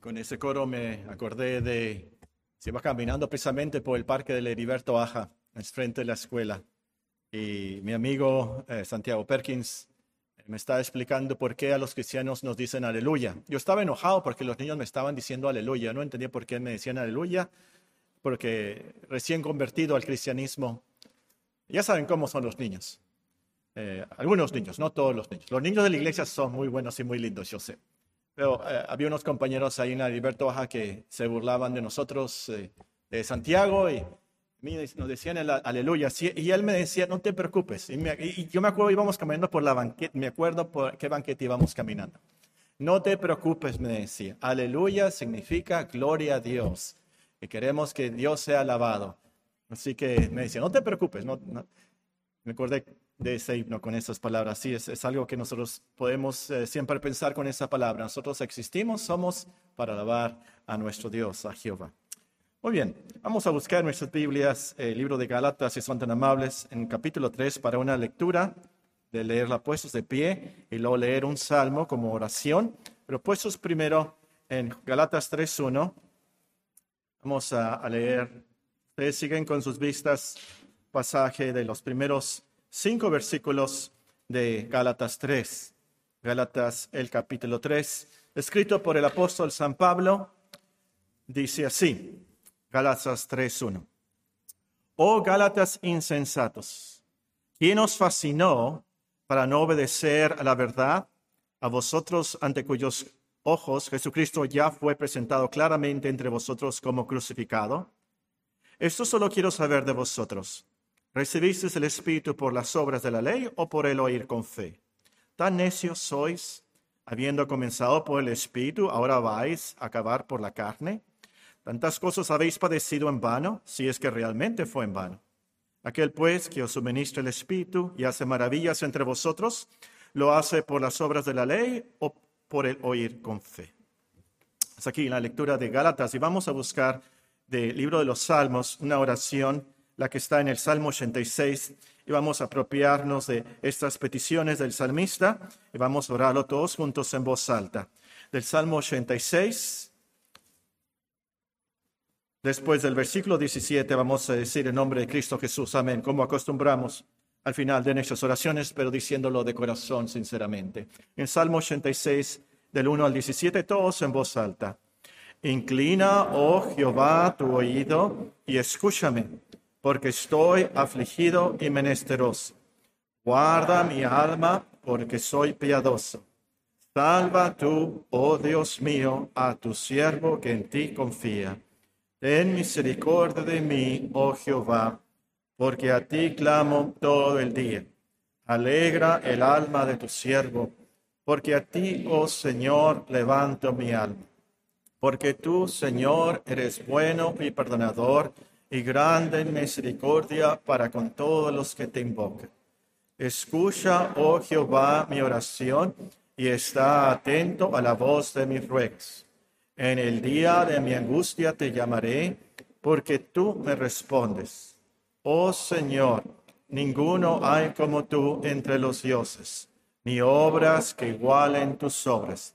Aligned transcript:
Con 0.00 0.16
ese 0.16 0.38
coro 0.38 0.66
me 0.66 1.04
acordé 1.10 1.60
de, 1.60 2.08
se 2.56 2.70
iba 2.70 2.80
caminando 2.80 3.28
precisamente 3.28 3.82
por 3.82 3.98
el 3.98 4.06
parque 4.06 4.32
del 4.32 4.46
Heriberto 4.46 4.98
Aja, 4.98 5.30
frente 5.74 6.00
de 6.00 6.06
la 6.06 6.14
escuela, 6.14 6.62
y 7.30 7.80
mi 7.82 7.92
amigo 7.92 8.64
eh, 8.66 8.86
Santiago 8.86 9.26
Perkins 9.26 9.88
me 10.46 10.56
estaba 10.56 10.80
explicando 10.80 11.36
por 11.36 11.54
qué 11.54 11.74
a 11.74 11.78
los 11.78 11.92
cristianos 11.92 12.42
nos 12.42 12.56
dicen 12.56 12.84
aleluya. 12.86 13.36
Yo 13.46 13.58
estaba 13.58 13.82
enojado 13.82 14.22
porque 14.22 14.42
los 14.42 14.58
niños 14.58 14.78
me 14.78 14.84
estaban 14.84 15.14
diciendo 15.14 15.50
aleluya, 15.50 15.92
no 15.92 16.00
entendía 16.00 16.30
por 16.30 16.46
qué 16.46 16.58
me 16.60 16.70
decían 16.70 16.96
aleluya, 16.96 17.50
porque 18.22 18.94
recién 19.10 19.42
convertido 19.42 19.96
al 19.96 20.04
cristianismo, 20.04 20.82
ya 21.68 21.82
saben 21.82 22.06
cómo 22.06 22.26
son 22.26 22.44
los 22.46 22.58
niños. 22.58 23.00
Eh, 23.74 24.06
algunos 24.16 24.50
niños, 24.54 24.78
no 24.78 24.90
todos 24.92 25.14
los 25.14 25.30
niños. 25.30 25.50
Los 25.50 25.60
niños 25.60 25.84
de 25.84 25.90
la 25.90 25.96
iglesia 25.98 26.24
son 26.24 26.52
muy 26.52 26.68
buenos 26.68 26.98
y 26.98 27.04
muy 27.04 27.18
lindos, 27.18 27.50
yo 27.50 27.60
sé. 27.60 27.76
Pero 28.34 28.60
eh, 28.68 28.84
había 28.88 29.06
unos 29.06 29.24
compañeros 29.24 29.78
ahí 29.78 29.92
en 29.92 29.98
la 29.98 30.08
Liberto 30.08 30.46
Baja 30.46 30.68
que 30.68 31.04
se 31.08 31.26
burlaban 31.26 31.74
de 31.74 31.82
nosotros, 31.82 32.48
eh, 32.48 32.70
de 33.10 33.24
Santiago, 33.24 33.90
y 33.90 34.04
nos 34.96 35.08
decían 35.08 35.38
el 35.38 35.50
aleluya. 35.50 36.08
Y 36.36 36.50
él 36.50 36.62
me 36.62 36.72
decía, 36.72 37.06
no 37.06 37.20
te 37.20 37.32
preocupes. 37.32 37.90
Y, 37.90 38.46
yo 38.48 38.60
me 38.60 38.68
acuerdo, 38.68 38.90
íbamos 38.90 39.18
caminando 39.18 39.50
por 39.50 39.62
la 39.62 39.74
banqueta, 39.74 40.12
me 40.18 40.26
acuerdo 40.26 40.70
por 40.70 40.96
qué 40.98 41.08
banqueta 41.08 41.44
íbamos 41.44 41.74
caminando. 41.74 42.18
No 42.78 43.02
te 43.02 43.16
preocupes, 43.16 43.78
me 43.78 44.00
decía. 44.00 44.36
Aleluya 44.40 45.10
significa 45.10 45.84
gloria 45.84 46.36
a 46.36 46.40
Dios. 46.40 46.96
Y 47.40 47.48
queremos 47.48 47.94
que 47.94 48.10
Dios 48.10 48.40
sea 48.40 48.60
alabado. 48.60 49.18
Así 49.68 49.94
que 49.94 50.28
me 50.32 50.42
decía, 50.42 50.60
no 50.60 50.70
te 50.70 50.82
preocupes. 50.82 51.24
No, 51.24 51.38
Me 52.44 52.52
acordé 52.52 52.84
de 53.20 53.34
ese 53.34 53.56
himno 53.56 53.80
con 53.80 53.94
esas 53.94 54.18
palabras. 54.18 54.58
Sí, 54.58 54.74
es, 54.74 55.04
algo 55.04 55.26
que 55.26 55.36
nosotros 55.36 55.82
podemos 55.94 56.50
eh, 56.50 56.66
siempre 56.66 56.98
pensar 56.98 57.34
con 57.34 57.46
esa 57.46 57.68
palabra. 57.68 58.04
Nosotros 58.04 58.40
existimos, 58.40 59.02
somos 59.02 59.46
para 59.76 59.92
alabar 59.92 60.40
a 60.66 60.76
nuestro 60.78 61.10
Dios, 61.10 61.44
a 61.44 61.52
Jehová. 61.52 61.92
Muy 62.62 62.72
bien, 62.72 62.94
vamos 63.22 63.46
a 63.46 63.50
buscar 63.50 63.84
nuestras 63.84 64.10
Biblias, 64.10 64.74
el 64.78 64.98
libro 64.98 65.16
de 65.16 65.26
Galatas, 65.26 65.74
si 65.74 65.80
son 65.80 65.98
tan 65.98 66.10
amables, 66.10 66.66
en 66.70 66.86
capítulo 66.86 67.30
3 67.30 67.58
para 67.58 67.78
una 67.78 67.96
lectura, 67.96 68.54
de 69.12 69.24
leerla 69.24 69.62
puestos 69.62 69.92
de 69.92 70.02
pie 70.02 70.66
y 70.70 70.78
luego 70.78 70.96
leer 70.96 71.24
un 71.24 71.36
salmo 71.36 71.86
como 71.86 72.12
oración, 72.12 72.76
pero 73.06 73.20
puestos 73.20 73.58
primero 73.58 74.16
en 74.48 74.74
Galatas 74.84 75.32
3.1. 75.32 75.92
Vamos 77.22 77.52
a, 77.52 77.74
a 77.74 77.88
leer, 77.88 78.44
ustedes 78.90 79.16
siguen 79.16 79.44
con 79.44 79.62
sus 79.62 79.78
vistas 79.78 80.36
pasaje 80.90 81.52
de 81.52 81.64
los 81.64 81.82
primeros 81.82 82.44
cinco 82.70 83.10
versículos 83.10 83.92
de 84.28 84.66
Gálatas 84.70 85.18
3. 85.18 85.74
Gálatas, 86.22 86.88
el 86.92 87.10
capítulo 87.10 87.60
3, 87.60 88.08
escrito 88.34 88.82
por 88.82 88.96
el 88.96 89.04
apóstol 89.04 89.50
San 89.50 89.74
Pablo, 89.74 90.30
dice 91.26 91.66
así, 91.66 92.24
Gálatas 92.70 93.28
3.1. 93.28 93.84
Oh 94.96 95.22
Gálatas 95.22 95.78
insensatos, 95.82 97.02
¿quién 97.58 97.78
os 97.78 97.96
fascinó 97.96 98.84
para 99.26 99.46
no 99.46 99.62
obedecer 99.62 100.36
a 100.38 100.44
la 100.44 100.54
verdad? 100.54 101.08
A 101.60 101.68
vosotros 101.68 102.38
ante 102.40 102.64
cuyos 102.64 103.06
ojos 103.42 103.88
Jesucristo 103.88 104.44
ya 104.44 104.70
fue 104.70 104.94
presentado 104.94 105.48
claramente 105.48 106.08
entre 106.08 106.28
vosotros 106.28 106.80
como 106.80 107.06
crucificado. 107.06 107.90
Esto 108.78 109.04
solo 109.04 109.30
quiero 109.30 109.50
saber 109.50 109.84
de 109.84 109.92
vosotros. 109.92 110.66
¿Recibisteis 111.12 111.74
el 111.74 111.84
Espíritu 111.84 112.36
por 112.36 112.52
las 112.52 112.76
obras 112.76 113.02
de 113.02 113.10
la 113.10 113.20
ley 113.20 113.50
o 113.56 113.68
por 113.68 113.86
el 113.86 113.98
oír 113.98 114.28
con 114.28 114.44
fe? 114.44 114.80
Tan 115.34 115.56
necios 115.56 115.98
sois, 115.98 116.62
habiendo 117.04 117.48
comenzado 117.48 118.04
por 118.04 118.22
el 118.22 118.28
Espíritu, 118.28 118.88
ahora 118.88 119.18
vais 119.18 119.74
a 119.80 119.86
acabar 119.86 120.28
por 120.28 120.40
la 120.40 120.52
carne. 120.52 121.02
Tantas 121.64 121.98
cosas 121.98 122.30
habéis 122.30 122.60
padecido 122.60 123.08
en 123.08 123.20
vano, 123.20 123.60
si 123.64 123.88
es 123.88 123.98
que 123.98 124.08
realmente 124.08 124.66
fue 124.66 124.84
en 124.84 124.92
vano. 124.92 125.20
Aquel 125.82 126.12
pues 126.12 126.48
que 126.48 126.62
os 126.62 126.72
suministra 126.72 127.22
el 127.22 127.26
Espíritu 127.26 127.92
y 127.96 128.04
hace 128.04 128.24
maravillas 128.24 128.84
entre 128.84 129.02
vosotros, 129.02 129.68
¿lo 130.12 130.32
hace 130.32 130.62
por 130.62 130.80
las 130.80 131.00
obras 131.00 131.24
de 131.24 131.34
la 131.34 131.44
ley 131.44 131.90
o 131.98 132.14
por 132.46 132.66
el 132.66 132.78
oír 132.82 133.20
con 133.20 133.40
fe? 133.40 133.74
Hasta 134.76 134.90
aquí 134.90 135.08
la 135.08 135.18
lectura 135.18 135.58
de 135.58 135.70
Gálatas 135.70 136.14
y 136.14 136.18
vamos 136.18 136.46
a 136.46 136.52
buscar 136.52 137.02
del 137.48 137.76
libro 137.76 137.98
de 137.98 138.04
los 138.04 138.20
Salmos 138.20 138.78
una 138.80 139.00
oración 139.00 139.66
la 140.00 140.08
que 140.08 140.16
está 140.16 140.40
en 140.40 140.48
el 140.48 140.56
Salmo 140.56 140.88
86, 140.88 141.74
y 142.06 142.10
vamos 142.10 142.40
a 142.40 142.44
apropiarnos 142.44 143.26
de 143.26 143.44
estas 143.60 143.98
peticiones 143.98 144.58
del 144.58 144.72
salmista 144.72 145.38
y 145.74 145.76
vamos 145.76 146.08
a 146.08 146.14
orarlo 146.14 146.46
todos 146.46 146.74
juntos 146.74 147.12
en 147.12 147.22
voz 147.22 147.50
alta. 147.50 147.86
Del 148.32 148.42
Salmo 148.42 148.78
86, 148.78 149.92
después 152.42 152.80
del 152.80 152.94
versículo 152.94 153.36
17, 153.36 153.94
vamos 153.94 154.30
a 154.30 154.36
decir 154.36 154.66
en 154.68 154.76
nombre 154.76 155.00
de 155.00 155.06
Cristo 155.06 155.38
Jesús, 155.38 155.74
amén, 155.74 156.00
como 156.00 156.22
acostumbramos 156.22 157.04
al 157.44 157.52
final 157.52 157.84
de 157.84 157.92
nuestras 157.92 158.22
oraciones, 158.22 158.72
pero 158.72 158.90
diciéndolo 158.90 159.44
de 159.44 159.52
corazón, 159.52 160.08
sinceramente. 160.08 160.88
En 161.14 161.28
Salmo 161.28 161.58
86, 161.58 162.40
del 162.72 162.88
1 162.88 163.04
al 163.04 163.12
17, 163.12 163.64
todos 163.64 164.00
en 164.00 164.12
voz 164.12 164.34
alta. 164.38 164.78
Inclina, 165.42 166.22
oh 166.32 166.74
Jehová, 166.74 167.36
tu 167.36 167.54
oído 167.54 168.32
y 168.46 168.56
escúchame 168.56 169.49
porque 169.80 170.08
estoy 170.08 170.68
afligido 170.74 171.56
y 171.58 171.70
menesteroso. 171.70 172.54
Guarda 173.24 173.84
mi 173.84 174.04
alma, 174.04 174.64
porque 174.82 175.18
soy 175.18 175.52
piadoso. 175.52 176.24
Salva 176.94 177.56
tú, 177.56 178.04
oh 178.10 178.36
Dios 178.36 178.80
mío, 178.80 179.30
a 179.34 179.54
tu 179.54 179.74
siervo 179.74 180.40
que 180.40 180.50
en 180.52 180.68
ti 180.68 180.92
confía. 180.92 181.56
Ten 182.18 182.54
misericordia 182.54 183.42
de 183.42 183.60
mí, 183.60 184.10
oh 184.12 184.34
Jehová, 184.34 185.00
porque 185.56 185.92
a 185.92 186.06
ti 186.06 186.34
clamo 186.34 186.94
todo 187.00 187.38
el 187.38 187.54
día. 187.54 187.84
Alegra 188.46 189.20
el 189.24 189.42
alma 189.42 189.86
de 189.86 189.96
tu 189.96 190.08
siervo, 190.08 190.70
porque 191.24 191.54
a 191.54 191.64
ti, 191.64 192.04
oh 192.10 192.26
Señor, 192.26 193.04
levanto 193.08 193.72
mi 193.72 193.92
alma. 193.92 194.26
Porque 194.98 195.34
tú, 195.34 195.68
Señor, 195.68 196.42
eres 196.44 196.84
bueno 196.86 197.34
y 197.38 197.50
perdonador 197.52 198.34
y 198.70 198.82
grande 198.82 199.40
en 199.40 199.52
misericordia 199.52 200.58
para 200.58 200.90
con 200.90 201.10
todos 201.10 201.52
los 201.52 201.74
que 201.74 201.88
te 201.88 202.00
invocan. 202.00 202.48
Escucha, 203.18 204.14
oh 204.16 204.40
Jehová, 204.40 205.06
mi 205.10 205.20
oración 205.20 205.94
y 206.36 206.48
está 206.48 207.10
atento 207.10 207.76
a 207.76 207.82
la 207.82 207.92
voz 207.92 208.32
de 208.32 208.46
mis 208.46 208.66
ruegos. 208.66 209.26
En 209.76 209.98
el 209.98 210.22
día 210.22 210.64
de 210.64 210.80
mi 210.80 210.94
angustia 210.94 211.52
te 211.52 211.72
llamaré, 211.72 212.36
porque 212.80 213.18
tú 213.18 213.60
me 213.62 213.74
respondes. 213.74 214.76
Oh 215.22 215.52
Señor, 215.52 216.22
ninguno 216.68 217.40
hay 217.42 217.70
como 217.70 218.04
tú 218.04 218.40
entre 218.44 218.78
los 218.78 219.02
dioses, 219.02 219.68
ni 220.04 220.20
obras 220.20 220.94
que 220.94 221.08
igualen 221.08 221.76
tus 221.76 222.06
obras. 222.06 222.54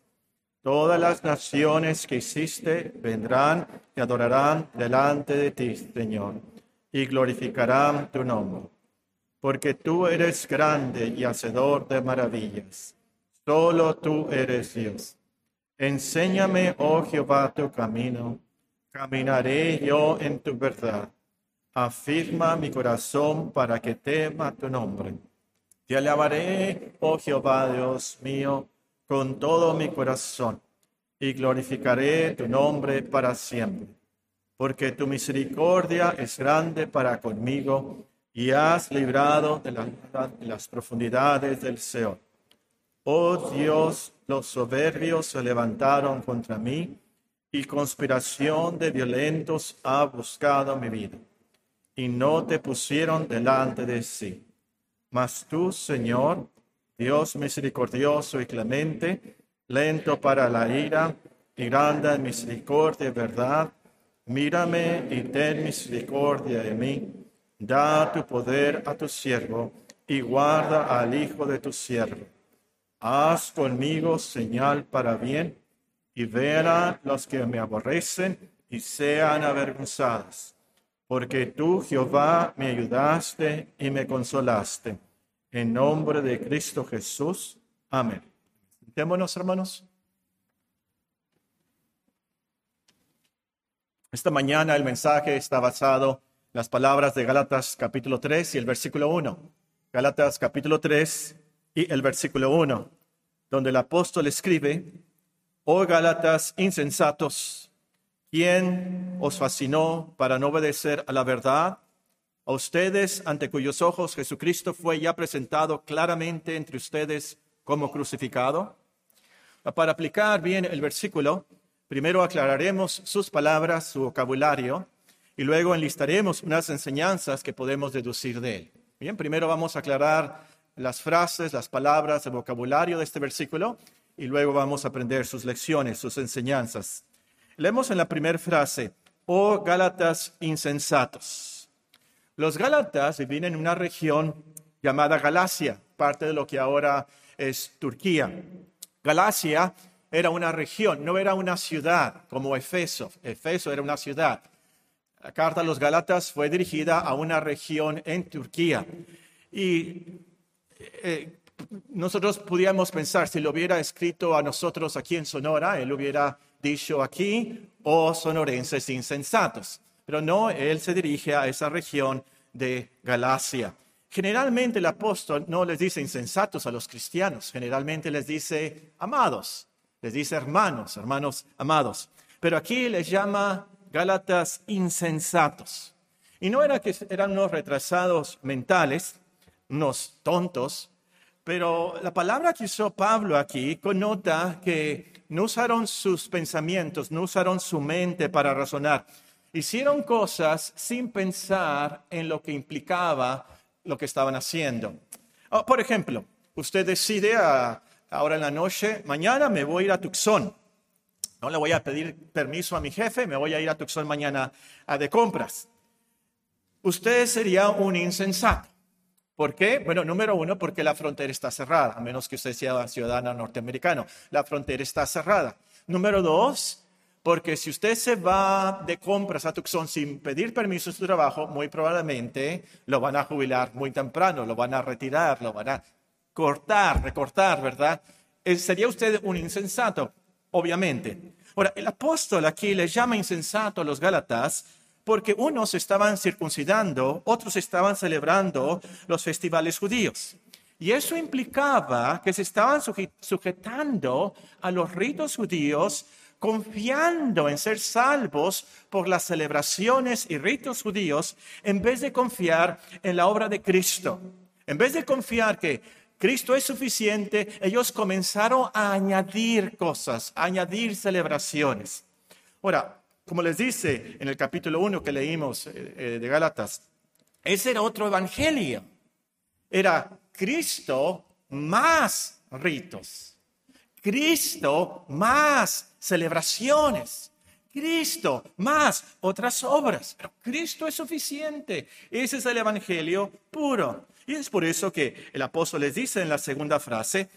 Todas 0.65 0.99
las 0.99 1.23
naciones 1.23 2.07
que 2.07 2.15
hiciste 2.15 2.91
vendrán 2.95 3.67
y 3.95 4.01
adorarán 4.01 4.67
delante 4.73 5.37
de 5.37 5.51
ti, 5.51 5.75
Señor, 5.75 6.41
y 6.91 7.05
glorificarán 7.05 8.11
tu 8.11 8.23
nombre. 8.23 8.63
Porque 9.39 9.75
tú 9.75 10.07
eres 10.07 10.47
grande 10.47 11.05
y 11.09 11.23
hacedor 11.23 11.87
de 11.87 12.01
maravillas. 12.01 12.95
Solo 13.45 13.95
tú 13.97 14.27
eres 14.31 14.73
Dios. 14.73 15.15
Enséñame, 15.77 16.73
oh 16.79 17.03
Jehová, 17.03 17.53
tu 17.53 17.71
camino. 17.71 18.39
Caminaré 18.89 19.77
yo 19.85 20.17
en 20.19 20.39
tu 20.39 20.57
verdad. 20.57 21.11
Afirma 21.75 22.55
mi 22.55 22.71
corazón 22.71 23.51
para 23.51 23.79
que 23.79 23.93
tema 23.93 24.51
tu 24.51 24.67
nombre. 24.67 25.13
Te 25.85 25.95
alabaré, 25.95 26.93
oh 27.01 27.19
Jehová, 27.19 27.71
Dios 27.71 28.17
mío 28.23 28.67
con 29.07 29.39
todo 29.39 29.73
mi 29.73 29.89
corazón 29.89 30.61
y 31.19 31.33
glorificaré 31.33 32.31
tu 32.31 32.47
nombre 32.47 33.01
para 33.01 33.35
siempre, 33.35 33.88
porque 34.57 34.91
tu 34.91 35.07
misericordia 35.07 36.15
es 36.18 36.38
grande 36.38 36.88
para 36.88 37.19
conmigo 37.19 38.06
y 38.33 38.51
has 38.51 38.91
librado 38.91 39.59
de, 39.59 39.71
las 40.41 40.68
profundidades 40.68 41.62
del 41.62 41.77
Seol. 41.77 42.19
Oh 43.03 43.51
Dios, 43.51 44.13
los 44.27 44.47
soberbios 44.47 45.27
se 45.27 45.41
levantaron 45.41 46.21
contra 46.21 46.57
mí 46.57 46.97
y 47.51 47.63
conspiración 47.63 48.77
de 48.77 48.91
violentos 48.91 49.77
ha 49.83 50.03
buscado 50.06 50.75
mi 50.75 50.89
vida 50.89 51.18
y 51.95 52.09
no 52.09 52.44
te 52.45 52.59
pusieron 52.59 53.27
delante 53.27 53.85
de 53.85 54.03
sí. 54.03 54.44
Mas 55.12 55.45
tú, 55.50 55.71
Señor, 55.71 56.50
Dios 56.97 57.36
misericordioso 57.36 58.39
y 58.39 58.45
clemente, 58.45 59.38
lento 59.68 60.19
para 60.19 60.50
la 60.50 60.68
ira 60.68 61.13
y 61.56 61.65
grande 61.65 62.18
misericordia 62.18 63.09
y 63.09 63.12
verdad, 63.12 63.71
mírame 64.25 65.03
y 65.09 65.21
ten 65.24 65.63
misericordia 65.63 66.63
de 66.63 66.71
mí. 66.71 67.13
Da 67.59 68.12
tu 68.12 68.25
poder 68.25 68.83
a 68.86 68.95
tu 68.95 69.07
siervo 69.07 69.71
y 70.07 70.21
guarda 70.21 71.00
al 71.00 71.13
hijo 71.13 71.45
de 71.45 71.59
tu 71.59 71.74
siervo. 71.74 72.25
Haz 73.00 73.51
conmigo 73.51 74.18
señal 74.18 74.83
para 74.86 75.15
bien 75.15 75.57
y 76.13 76.25
vean 76.25 77.00
los 77.03 77.27
que 77.27 77.45
me 77.45 77.59
aborrecen 77.59 78.38
y 78.69 78.80
sean 78.80 79.44
avergonzados. 79.44 80.56
Porque 81.07 81.45
tú, 81.45 81.81
Jehová, 81.81 82.53
me 82.57 82.68
ayudaste 82.68 83.74
y 83.77 83.89
me 83.92 84.07
consolaste. 84.07 84.97
En 85.56 85.72
nombre 85.72 86.22
de 86.22 86.38
Cristo 86.38 86.84
Jesús. 86.84 87.57
Amén. 87.90 88.22
Sentémonos, 88.78 89.38
hermanos. 89.38 89.86
Esta 94.12 94.31
mañana 94.31 94.75
el 94.75 94.84
mensaje 94.84 95.38
está 95.38 95.62
basado 95.62 96.22
en 96.52 96.57
las 96.57 96.68
palabras 96.68 97.16
de 97.16 97.24
Gálatas 97.24 97.78
capítulo 97.78 98.19
3 98.19 98.56
y 98.56 98.57
el 98.57 98.66
versículo 98.66 99.07
1. 99.07 99.40
Gálatas 99.94 100.40
capítulo 100.40 100.81
3 100.81 101.38
y 101.74 101.90
el 101.90 102.02
versículo 102.02 102.50
1, 102.54 102.92
donde 103.50 103.69
el 103.69 103.78
apóstol 103.78 104.28
escribe, 104.28 104.92
Oh 105.63 105.86
Gálatas 105.86 106.54
insensatos, 106.57 107.72
¿quién 108.30 109.18
os 109.22 109.38
fascinó 109.38 110.16
para 110.18 110.38
no 110.38 110.48
obedecer 110.48 111.06
a 111.07 111.13
la 111.13 111.24
verdad? 111.24 111.78
A 112.47 112.51
ustedes, 112.51 113.24
ante 113.25 113.50
cuyos 113.50 113.81
ojos 113.81 114.13
Jesucristo 114.13 114.75
fue 114.75 115.00
ya 115.00 115.15
presentado 115.15 115.81
claramente 115.83 116.56
entre 116.56 116.77
ustedes 116.77 117.39
como 117.63 117.92
crucificado. 117.92 118.75
Para 119.74 119.94
aplicar 119.94 120.44
bien 120.44 120.63
el 120.63 120.80
versículo, 120.80 121.47
primero 121.88 122.21
aclararemos 122.21 123.01
sus 123.03 123.31
palabras, 123.31 123.88
su 123.88 124.01
vocabulario, 124.01 124.88
y 125.36 125.44
luego 125.44 125.74
enlistaremos 125.74 126.44
unas 126.44 126.69
enseñanzas 126.69 127.42
que 127.42 127.51
podemos 127.51 127.92
deducir 127.94 128.39
de 128.39 128.56
él. 128.57 128.71
Bien, 129.00 129.18
primero 129.18 129.47
vamos 129.47 129.75
a 129.75 129.80
aclarar 129.80 130.45
las 130.75 131.01
frases, 131.01 131.51
las 131.51 131.68
palabras, 131.68 132.27
el 132.27 132.33
vocabulario 132.33 133.00
de 133.00 133.06
este 133.06 133.19
versículo 133.19 133.80
y 134.18 134.27
luego 134.27 134.53
vamos 134.53 134.86
a 134.86 134.89
aprender 134.89 135.25
sus 135.25 135.45
lecciones, 135.45 135.97
sus 135.97 136.19
enseñanzas. 136.19 137.06
Leemos 137.57 137.89
en 137.89 137.97
la 137.97 138.07
primera 138.07 138.38
frase, 138.38 138.94
oh 139.25 139.63
Gálatas 139.63 140.36
insensatos. 140.39 141.55
Los 142.37 142.57
Gálatas 142.57 143.19
vivían 143.19 143.45
en 143.45 143.55
una 143.55 143.75
región 143.75 144.35
llamada 144.81 145.19
Galacia, 145.19 145.79
parte 145.95 146.25
de 146.25 146.33
lo 146.33 146.45
que 146.45 146.59
ahora 146.59 147.07
es 147.37 147.71
Turquía. 147.79 148.43
Galacia 149.01 149.73
era 150.11 150.29
una 150.29 150.51
región, 150.51 151.05
no 151.05 151.17
era 151.17 151.33
una 151.33 151.55
ciudad 151.55 152.23
como 152.29 152.57
Efeso. 152.57 153.09
Efeso 153.23 153.71
era 153.71 153.81
una 153.81 153.95
ciudad. 153.95 154.43
La 155.23 155.31
carta 155.31 155.61
a 155.61 155.63
los 155.63 155.79
Gálatas 155.79 156.31
fue 156.31 156.49
dirigida 156.49 156.99
a 156.99 157.13
una 157.13 157.39
región 157.39 158.01
en 158.05 158.29
Turquía. 158.29 158.85
Y 159.49 160.03
eh, 160.77 161.39
nosotros 161.87 162.37
podríamos 162.39 162.91
pensar, 162.91 163.29
si 163.29 163.39
lo 163.39 163.51
hubiera 163.51 163.79
escrito 163.79 164.35
a 164.35 164.43
nosotros 164.43 164.97
aquí 164.97 165.15
en 165.15 165.25
Sonora, 165.25 165.79
él 165.79 165.93
hubiera 165.93 166.37
dicho 166.61 167.01
aquí, 167.01 167.69
oh 167.83 168.13
sonorenses 168.13 168.89
insensatos. 168.89 169.79
Pero 170.06 170.22
no, 170.22 170.50
él 170.50 170.80
se 170.80 170.94
dirige 170.94 171.36
a 171.36 171.48
esa 171.48 171.69
región 171.69 172.24
de 172.54 172.90
Galacia. 173.04 173.74
Generalmente 174.10 174.80
el 174.80 174.86
apóstol 174.86 175.46
no 175.48 175.66
les 175.66 175.80
dice 175.80 176.00
insensatos 176.00 176.66
a 176.66 176.72
los 176.72 176.88
cristianos, 176.88 177.52
generalmente 177.52 178.10
les 178.10 178.28
dice 178.28 178.94
amados, 179.00 179.68
les 180.02 180.13
dice 180.13 180.36
hermanos, 180.36 180.96
hermanos 180.96 181.46
amados. 181.57 182.10
Pero 182.40 182.56
aquí 182.56 182.88
les 182.88 183.10
llama 183.10 183.68
Gálatas 183.92 184.62
insensatos. 184.68 185.94
Y 186.40 186.50
no 186.50 186.63
era 186.63 186.80
que 186.80 186.96
eran 187.10 187.31
unos 187.31 187.52
retrasados 187.52 188.40
mentales, 188.42 189.16
unos 189.68 190.19
tontos, 190.22 190.90
pero 191.44 191.96
la 192.02 192.13
palabra 192.13 192.54
que 192.54 192.66
usó 192.66 192.90
Pablo 192.90 193.38
aquí 193.38 193.75
connota 193.75 194.60
que 194.63 195.24
no 195.30 195.44
usaron 195.44 195.88
sus 195.88 196.28
pensamientos, 196.28 197.12
no 197.12 197.22
usaron 197.22 197.60
su 197.60 197.80
mente 197.80 198.30
para 198.30 198.54
razonar. 198.54 199.06
Hicieron 199.56 200.04
cosas 200.04 200.74
sin 200.75 201.13
pensar 201.13 202.04
en 202.10 202.28
lo 202.28 202.42
que 202.42 202.52
implicaba 202.52 203.48
lo 203.86 203.98
que 203.98 204.04
estaban 204.04 204.36
haciendo. 204.36 204.96
Oh, 205.50 205.66
por 205.66 205.80
ejemplo, 205.80 206.25
usted 206.56 206.86
decide 206.86 207.38
ahora 208.10 208.36
en 208.36 208.42
la 208.42 208.52
noche, 208.52 209.02
mañana 209.06 209.48
me 209.48 209.63
voy 209.63 209.84
a 209.84 209.86
ir 209.86 209.92
a 209.94 210.02
Tucson. 210.02 210.54
No 211.42 211.50
le 211.50 211.56
voy 211.56 211.72
a 211.72 211.81
pedir 211.81 212.18
permiso 212.34 212.75
a 212.75 212.81
mi 212.81 212.92
jefe, 212.92 213.28
me 213.28 213.38
voy 213.38 213.54
a 213.54 213.62
ir 213.62 213.69
a 213.69 213.78
Tucson 213.78 214.06
mañana 214.06 214.52
a 214.88 214.98
de 214.98 215.10
compras. 215.10 215.69
Usted 216.81 217.25
sería 217.25 217.69
un 217.69 217.96
insensato. 217.96 218.68
¿Por 219.38 219.56
qué? 219.56 219.80
Bueno, 219.80 220.04
número 220.04 220.36
uno, 220.36 220.57
porque 220.57 220.84
la 220.84 220.96
frontera 220.96 221.31
está 221.31 221.50
cerrada, 221.50 221.94
a 221.94 222.02
menos 222.02 222.28
que 222.28 222.36
usted 222.36 222.52
sea 222.52 222.86
ciudadano 222.90 223.34
norteamericano. 223.34 224.06
La 224.31 224.44
frontera 224.44 224.84
está 224.84 225.06
cerrada. 225.06 225.56
Número 225.88 226.22
dos, 226.22 226.84
porque 227.25 227.57
si 227.57 227.72
usted 227.72 227.95
se 227.95 228.18
va 228.18 228.83
de 228.86 229.00
compras 229.00 229.48
a 229.48 229.51
Tucson 229.51 229.88
sin 229.88 230.19
pedir 230.19 230.54
permiso 230.54 230.92
en 230.92 230.95
su 230.95 231.07
trabajo, 231.07 231.48
muy 231.48 231.69
probablemente 231.69 232.63
lo 232.86 233.00
van 233.00 233.16
a 233.16 233.24
jubilar 233.24 233.74
muy 233.74 233.89
temprano, 233.89 234.45
lo 234.45 234.56
van 234.56 234.75
a 234.75 234.83
retirar, 234.83 235.42
lo 235.42 235.51
van 235.51 235.69
a 235.69 235.83
cortar, 236.33 237.01
recortar, 237.01 237.63
¿verdad? 237.63 238.00
Eh, 238.44 238.56
sería 238.57 238.88
usted 238.88 239.19
un 239.24 239.38
insensato, 239.38 240.13
obviamente. 240.51 241.33
Ahora, 241.56 241.74
el 241.75 241.88
apóstol 241.88 242.45
aquí 242.45 242.75
le 242.75 242.88
llama 242.88 243.18
insensato 243.18 243.81
a 243.81 243.86
los 243.86 244.00
Gálatas 244.00 244.63
porque 245.04 245.33
unos 245.36 245.74
estaban 245.74 246.19
circuncidando, 246.19 247.24
otros 247.25 247.56
estaban 247.56 247.95
celebrando 247.95 248.81
los 249.07 249.24
festivales 249.24 249.80
judíos. 249.80 250.38
Y 250.77 250.92
eso 250.92 251.16
implicaba 251.16 252.22
que 252.24 252.33
se 252.33 252.42
estaban 252.42 252.81
sujetando 252.81 254.33
a 254.62 254.72
los 254.72 254.92
ritos 254.94 255.38
judíos, 255.38 256.06
confiando 256.38 257.48
en 257.48 257.57
ser 257.57 257.80
salvos 257.80 258.68
por 258.89 259.07
las 259.07 259.24
celebraciones 259.24 260.25
y 260.30 260.38
ritos 260.38 260.83
judíos, 260.83 261.38
en 261.63 261.81
vez 261.81 262.01
de 262.01 262.12
confiar 262.12 262.80
en 263.01 263.16
la 263.16 263.27
obra 263.27 263.48
de 263.48 263.62
Cristo. 263.62 264.19
En 264.68 264.77
vez 264.77 264.94
de 264.94 265.06
confiar 265.06 265.57
que 265.57 265.81
Cristo 266.18 266.56
es 266.56 266.63
suficiente, 266.63 267.57
ellos 267.62 267.92
comenzaron 267.92 268.69
a 268.74 268.92
añadir 268.92 269.78
cosas, 269.78 270.33
a 270.36 270.45
añadir 270.45 270.95
celebraciones. 270.95 272.04
Ahora, 272.62 273.01
como 273.25 273.42
les 273.42 273.57
dice 273.57 274.18
en 274.19 274.28
el 274.28 274.38
capítulo 274.38 274.80
1 274.81 275.01
que 275.01 275.12
leímos 275.12 275.68
eh, 275.68 275.94
eh, 275.98 276.19
de 276.19 276.28
Gálatas, 276.28 276.81
ese 277.44 277.71
era 277.71 277.81
otro 277.81 278.07
evangelio. 278.07 278.83
Era 279.69 280.10
Cristo 280.35 281.25
más 281.49 282.39
ritos. 282.51 283.35
Cristo 284.01 285.05
más 285.09 285.93
celebraciones. 285.99 287.31
Cristo 287.71 288.43
más 288.57 289.04
otras 289.19 289.63
obras. 289.63 290.15
Pero 290.18 290.31
Cristo 290.42 290.87
es 290.87 290.95
suficiente. 290.95 291.87
Ese 292.09 292.37
es 292.37 292.45
el 292.45 292.57
evangelio 292.57 293.31
puro. 293.51 294.07
Y 294.27 294.35
es 294.35 294.49
por 294.49 294.63
eso 294.63 294.92
que 294.92 295.30
el 295.33 295.42
apóstol 295.42 295.81
les 295.81 295.95
dice 295.95 296.21
en 296.21 296.30
la 296.30 296.37
segunda 296.37 296.80
frase, 296.80 297.30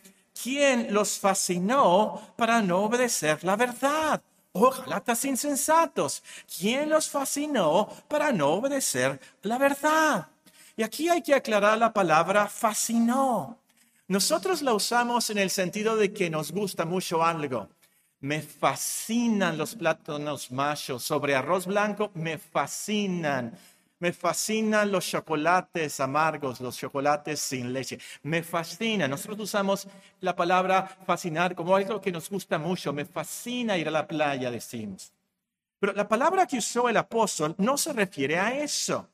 ¿quién 0.43 0.93
los 0.93 1.19
fascinó 1.19 2.35
para 2.37 2.63
no 2.63 2.85
obedecer 2.85 3.43
la 3.45 3.57
verdad? 3.57 4.23
Galatas 4.55 5.25
insensatos, 5.25 6.23
¿quién 6.59 6.89
los 6.89 7.09
fascinó 7.09 7.89
para 8.09 8.33
no 8.33 8.55
obedecer 8.55 9.21
la 9.43 9.57
verdad? 9.59 10.27
Y 10.79 10.85
aquí 10.85 11.09
hay 11.09 11.23
que 11.23 11.35
aclarar 11.35 11.77
la 11.77 11.93
palabra 11.93 12.47
fascinó. 12.47 13.59
Nosotros 14.07 14.63
la 14.63 14.75
usamos 14.75 15.29
en 15.29 15.39
el 15.39 15.51
sentido 15.51 15.97
de 15.97 16.13
que 16.13 16.31
nos 16.31 16.53
gusta 16.53 16.85
mucho 16.85 17.25
algo. 17.25 17.69
Me 18.21 18.41
fascinan 18.43 19.59
los 19.59 19.75
plátanos 19.75 20.53
machos 20.53 21.03
sobre 21.03 21.35
arroz 21.35 21.67
blanco, 21.67 22.13
me 22.15 22.39
fascinan. 22.39 23.59
Me 23.99 24.13
fascinan 24.13 24.93
los 24.93 25.05
chocolates 25.05 25.99
amargos, 25.99 26.61
los 26.61 26.77
chocolates 26.77 27.41
sin 27.41 27.73
leche. 27.73 27.99
Me 28.23 28.45
fascina. 28.45 29.09
Nosotros 29.09 29.41
usamos 29.41 29.89
la 30.21 30.37
palabra 30.37 30.87
fascinar 31.05 31.57
como 31.57 31.75
algo 31.75 32.01
que 32.01 32.13
nos 32.13 32.31
gusta 32.31 32.57
mucho. 32.57 32.93
Me 32.93 33.05
fascina 33.05 33.77
ir 33.77 33.89
a 33.89 33.91
la 33.91 34.07
playa, 34.07 34.49
decimos. 34.49 35.13
Pero 35.81 35.93
la 35.93 36.07
palabra 36.07 36.47
que 36.47 36.59
usó 36.59 36.89
el 36.89 36.99
apóstol 36.99 37.57
no 37.59 37.77
se 37.77 37.93
refiere 37.93 38.39
a 38.39 38.57
eso. 38.57 39.09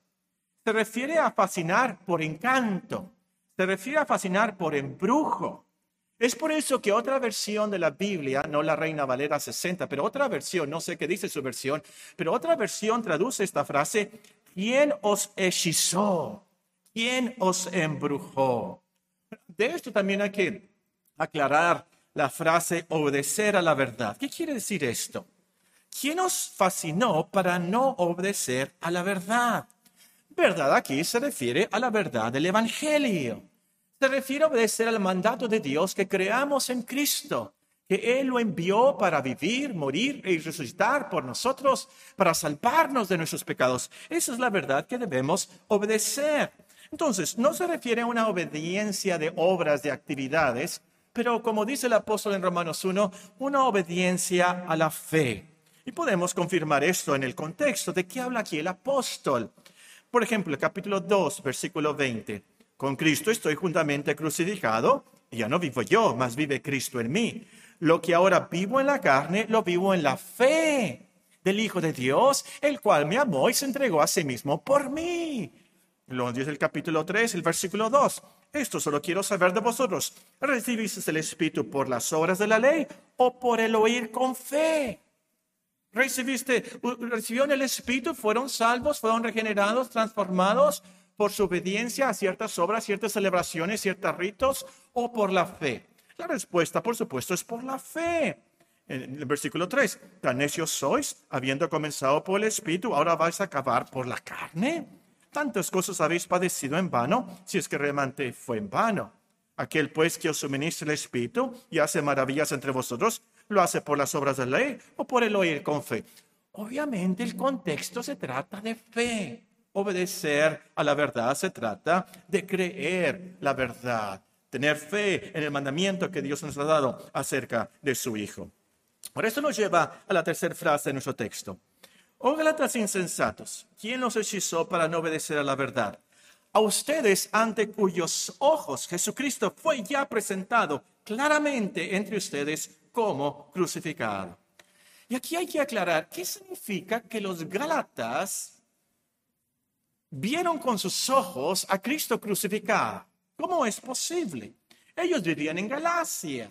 Se 0.65 0.73
refiere 0.73 1.19
a 1.19 1.31
fascinar 1.31 1.99
por 2.05 2.23
encanto. 2.23 3.13
Se 3.57 3.67
refiere 3.67 3.99
a 3.99 4.07
fascinar 4.07 4.57
por 4.57 4.75
embrujo. 4.75 5.67
Es 6.19 6.35
por 6.35 6.53
eso 6.53 6.81
que 6.81 6.93
otra 6.93 7.19
versión 7.19 7.71
de 7.71 7.79
la 7.79 7.91
Biblia, 7.91 8.45
no 8.49 8.63
la 8.63 8.77
Reina 8.77 9.05
Valera 9.05 9.39
60, 9.39 9.89
pero 9.89 10.05
otra 10.05 10.29
versión, 10.29 10.71
no 10.71 10.81
sé 10.81 10.97
qué 10.97 11.07
dice 11.07 11.29
su 11.29 11.43
versión, 11.43 11.83
pero 12.17 12.33
otra 12.33 12.57
versión 12.57 13.03
traduce 13.03 13.45
esta 13.45 13.65
frase 13.65 14.11
¿Quién 14.55 14.95
os 15.03 15.33
hechizó? 15.35 16.47
¿Quién 16.93 17.35
os 17.41 17.67
embrujó? 17.73 18.85
De 19.49 19.67
esto 19.67 19.91
también 19.91 20.23
hay 20.23 20.31
que 20.31 20.71
aclarar 21.19 21.87
la 22.15 22.31
frase 22.31 22.87
obedecer 22.89 23.57
a 23.57 23.63
la 23.63 23.75
verdad. 23.75 24.17
¿Qué 24.17 24.31
quiere 24.31 24.55
decir 24.55 24.85
esto? 24.85 25.27
¿Quién 25.91 26.21
os 26.21 26.53
fascinó 26.57 27.29
para 27.29 27.59
no 27.59 27.91
obedecer 27.99 28.77
a 28.81 28.93
la 28.93 29.03
verdad? 29.03 29.67
Verdad 30.37 30.75
aquí 30.75 31.05
se 31.05 31.21
refiere 31.21 31.69
a 31.71 31.79
la 31.79 31.91
verdad 31.91 32.33
del 32.33 32.47
Evangelio. 32.47 33.43
Se 34.01 34.09
refiere 34.09 34.45
a 34.45 34.49
obedecer 34.49 34.89
al 34.89 34.99
mandato 34.99 35.47
de 35.47 35.61
Dios 35.61 35.95
que 35.95 36.09
creamos 36.09 36.71
en 36.71 36.83
Cristo, 36.83 37.55
que 37.89 38.21
Él 38.21 38.27
lo 38.27 38.41
envió 38.41 38.97
para 38.99 39.23
vivir, 39.23 39.75
morir 39.75 40.23
y 40.25 40.39
resucitar 40.39 41.09
por 41.09 41.25
nosotros, 41.25 41.89
para 42.17 42.35
salvarnos 42.35 43.09
de 43.09 43.17
nuestros 43.17 43.45
pecados. 43.45 43.91
Esa 44.09 44.33
es 44.33 44.39
la 44.41 44.51
verdad 44.51 44.87
que 44.87 44.99
debemos 44.99 45.49
obedecer. 45.69 46.51
Entonces, 46.91 47.39
no 47.39 47.55
se 47.55 47.67
refiere 47.69 48.03
a 48.03 48.07
una 48.07 48.27
obediencia 48.27 49.19
de 49.19 49.33
obras, 49.37 49.83
de 49.83 49.93
actividades, 49.93 50.83
pero 51.13 51.43
como 51.43 51.65
dice 51.65 51.87
el 51.87 51.93
apóstol 51.93 52.35
en 52.35 52.43
Romanos 52.43 52.85
1, 52.85 53.13
una 53.39 53.65
obediencia 53.65 54.65
a 54.67 54.77
la 54.77 54.91
fe. 54.91 55.47
Y 55.85 55.93
podemos 55.93 56.35
confirmar 56.35 56.83
esto 56.83 57.15
en 57.15 57.23
el 57.23 57.37
contexto 57.37 57.93
de 57.93 58.07
qué 58.07 58.21
habla 58.21 58.41
aquí 58.41 58.59
el 58.59 58.67
apóstol. 58.67 59.53
Por 60.15 60.23
ejemplo, 60.23 60.57
capítulo 60.57 61.01
2, 61.01 61.43
versículo 61.43 61.93
20. 61.93 62.45
Con 62.77 62.95
Cristo 62.95 63.33
estoy 63.33 63.57
juntamente 63.57 64.15
crucificado, 64.15 65.05
y 65.29 65.39
ya 65.39 65.49
no 65.49 65.59
vivo 65.59 65.83
yo, 65.83 66.15
mas 66.15 66.37
vive 66.37 66.63
Cristo 66.63 67.01
en 67.01 67.11
mí. 67.11 67.45
Lo 67.81 68.01
que 68.01 68.15
ahora 68.15 68.47
vivo 68.49 68.79
en 68.79 68.87
la 68.87 69.01
carne, 69.01 69.47
lo 69.49 69.65
vivo 69.65 69.93
en 69.93 70.05
la 70.05 70.17
fe 70.17 71.09
del 71.43 71.59
Hijo 71.59 71.81
de 71.81 71.93
Dios, 71.93 72.45
el 72.61 72.81
cual 72.81 73.07
me 73.07 73.19
amó 73.19 73.51
y 73.51 73.55
se 73.55 73.65
entregó 73.65 74.01
a 74.01 74.07
sí 74.07 74.23
mismo 74.23 74.63
por 74.63 74.89
mí. 74.89 75.53
Lo 76.07 76.33
dice 76.33 76.51
el 76.51 76.59
capítulo 76.59 77.05
3, 77.05 77.35
el 77.35 77.43
versículo 77.43 77.91
2. 77.91 78.23
Esto 78.53 78.79
solo 78.79 79.03
quiero 79.03 79.25
saber 79.25 79.53
de 79.53 79.59
vosotros. 79.59 80.15
¿Recibiste 80.41 81.11
el 81.11 81.17
Espíritu 81.17 81.69
por 81.69 81.89
las 81.89 82.13
obras 82.13 82.39
de 82.39 82.47
la 82.47 82.61
ley 82.61 82.87
o 83.17 83.41
por 83.41 83.59
el 83.59 83.75
oír 83.75 84.13
con 84.13 84.37
fe? 84.37 85.01
Recibiste, 85.95 86.65
recibieron 87.01 87.53
el 87.53 87.63
Espíritu, 87.63 88.15
fueron 88.15 88.49
salvos, 88.49 89.01
fueron 89.01 89.23
regenerados, 89.23 89.91
transformados 89.91 90.83
por 91.17 91.31
su 91.31 91.45
obediencia 91.45 92.09
a 92.09 92.15
ciertas 92.15 92.59
obras, 92.59 92.85
ciertas 92.85 93.13
celebraciones, 93.13 93.81
ciertos 93.81 94.17
ritos 94.17 94.67
o 94.93 95.13
por 95.13 95.33
la 95.33 95.47
fe. 95.47 95.87
La 96.17 96.27
respuesta, 96.27 96.83
por 96.83 96.97
supuesto, 96.97 97.35
es 97.35 97.45
por 97.45 97.63
la 97.65 97.79
fe. 97.79 98.39
En 98.87 99.17
el 99.17 99.25
versículo 99.25 99.69
3, 99.69 99.99
tan 100.21 100.39
necios 100.39 100.71
sois, 100.71 101.25
habiendo 101.31 101.71
comenzado 101.71 102.23
por 102.23 102.41
el 102.41 102.47
Espíritu, 102.47 102.95
ahora 102.95 103.17
vais 103.17 103.41
a 103.41 103.45
acabar 103.45 103.91
por 103.91 104.07
la 104.07 104.19
carne. 104.19 104.87
Tantas 105.31 105.71
cosas 105.71 106.01
habéis 106.01 106.27
padecido 106.27 106.77
en 106.77 106.91
vano, 106.91 107.39
si 107.45 107.59
es 107.59 107.69
que 107.69 107.79
realmente 107.79 108.33
fue 108.33 108.59
en 108.59 108.69
vano. 108.69 109.13
Aquel 109.57 109.91
pues 109.91 110.19
que 110.19 110.29
os 110.29 110.39
suministra 110.39 110.87
el 110.87 110.95
Espíritu 110.95 111.55
y 111.71 111.79
hace 111.79 112.03
maravillas 112.03 112.53
entre 112.53 112.73
vosotros, 112.73 113.23
¿Lo 113.49 113.61
hace 113.61 113.81
por 113.81 113.99
las 113.99 114.15
obras 114.15 114.39
de 114.39 114.47
la 114.47 114.59
ley 114.59 114.79
o 114.97 115.07
por 115.07 115.23
el 115.23 115.37
oír 115.37 115.63
con 115.63 115.83
fe? 115.83 116.05
Obviamente 116.53 117.23
el 117.23 117.37
contexto 117.37 118.03
se 118.03 118.17
trata 118.17 118.61
de 118.61 118.75
fe. 118.75 119.45
Obedecer 119.73 120.63
a 120.75 120.85
la 120.85 120.95
verdad 120.95 121.35
se 121.35 121.51
trata 121.51 122.07
de 122.29 122.47
creer 122.47 123.37
la 123.41 123.53
verdad, 123.53 124.23
tener 124.49 124.77
fe 124.77 125.37
en 125.37 125.43
el 125.43 125.51
mandamiento 125.51 126.11
que 126.11 126.23
Dios 126.23 126.43
nos 126.43 126.57
ha 126.57 126.65
dado 126.65 127.11
acerca 127.13 127.69
de 127.83 127.95
su 127.95 128.17
Hijo. 128.17 128.51
Por 129.13 129.27
eso 129.27 129.41
nos 129.41 129.57
lleva 129.57 130.05
a 130.07 130.15
la 130.15 130.23
tercera 130.23 130.55
frase 130.55 130.89
de 130.89 130.95
nuestro 130.95 131.15
texto. 131.15 131.59
Oh 132.19 132.37
Galatas 132.37 132.77
insensatos, 132.77 133.67
¿quién 133.79 134.01
los 134.01 134.17
hechizó 134.17 134.69
para 134.69 134.89
no 134.89 134.99
obedecer 134.99 135.37
a 135.37 135.43
la 135.43 135.57
verdad? 135.57 135.99
A 136.53 136.61
ustedes 136.61 137.29
ante 137.33 137.69
cuyos 137.69 138.33
ojos 138.39 138.87
Jesucristo 138.87 139.53
fue 139.57 139.83
ya 139.83 140.09
presentado 140.09 140.85
claramente 141.03 141.97
entre 141.97 142.17
ustedes 142.17 142.79
como 142.95 143.51
crucificado. 143.51 144.39
Y 145.09 145.17
aquí 145.17 145.35
hay 145.35 145.47
que 145.47 145.61
aclarar 145.61 146.09
qué 146.09 146.25
significa 146.25 147.03
que 147.03 147.21
los 147.21 147.45
Gálatas 147.47 148.63
vieron 150.09 150.59
con 150.59 150.79
sus 150.79 151.11
ojos 151.11 151.67
a 151.69 151.83
Cristo 151.83 152.21
crucificado. 152.21 153.05
¿Cómo 153.37 153.67
es 153.67 153.81
posible? 153.81 154.55
Ellos 154.95 155.23
vivían 155.23 155.59
en 155.59 155.69
Galacia, 155.69 156.49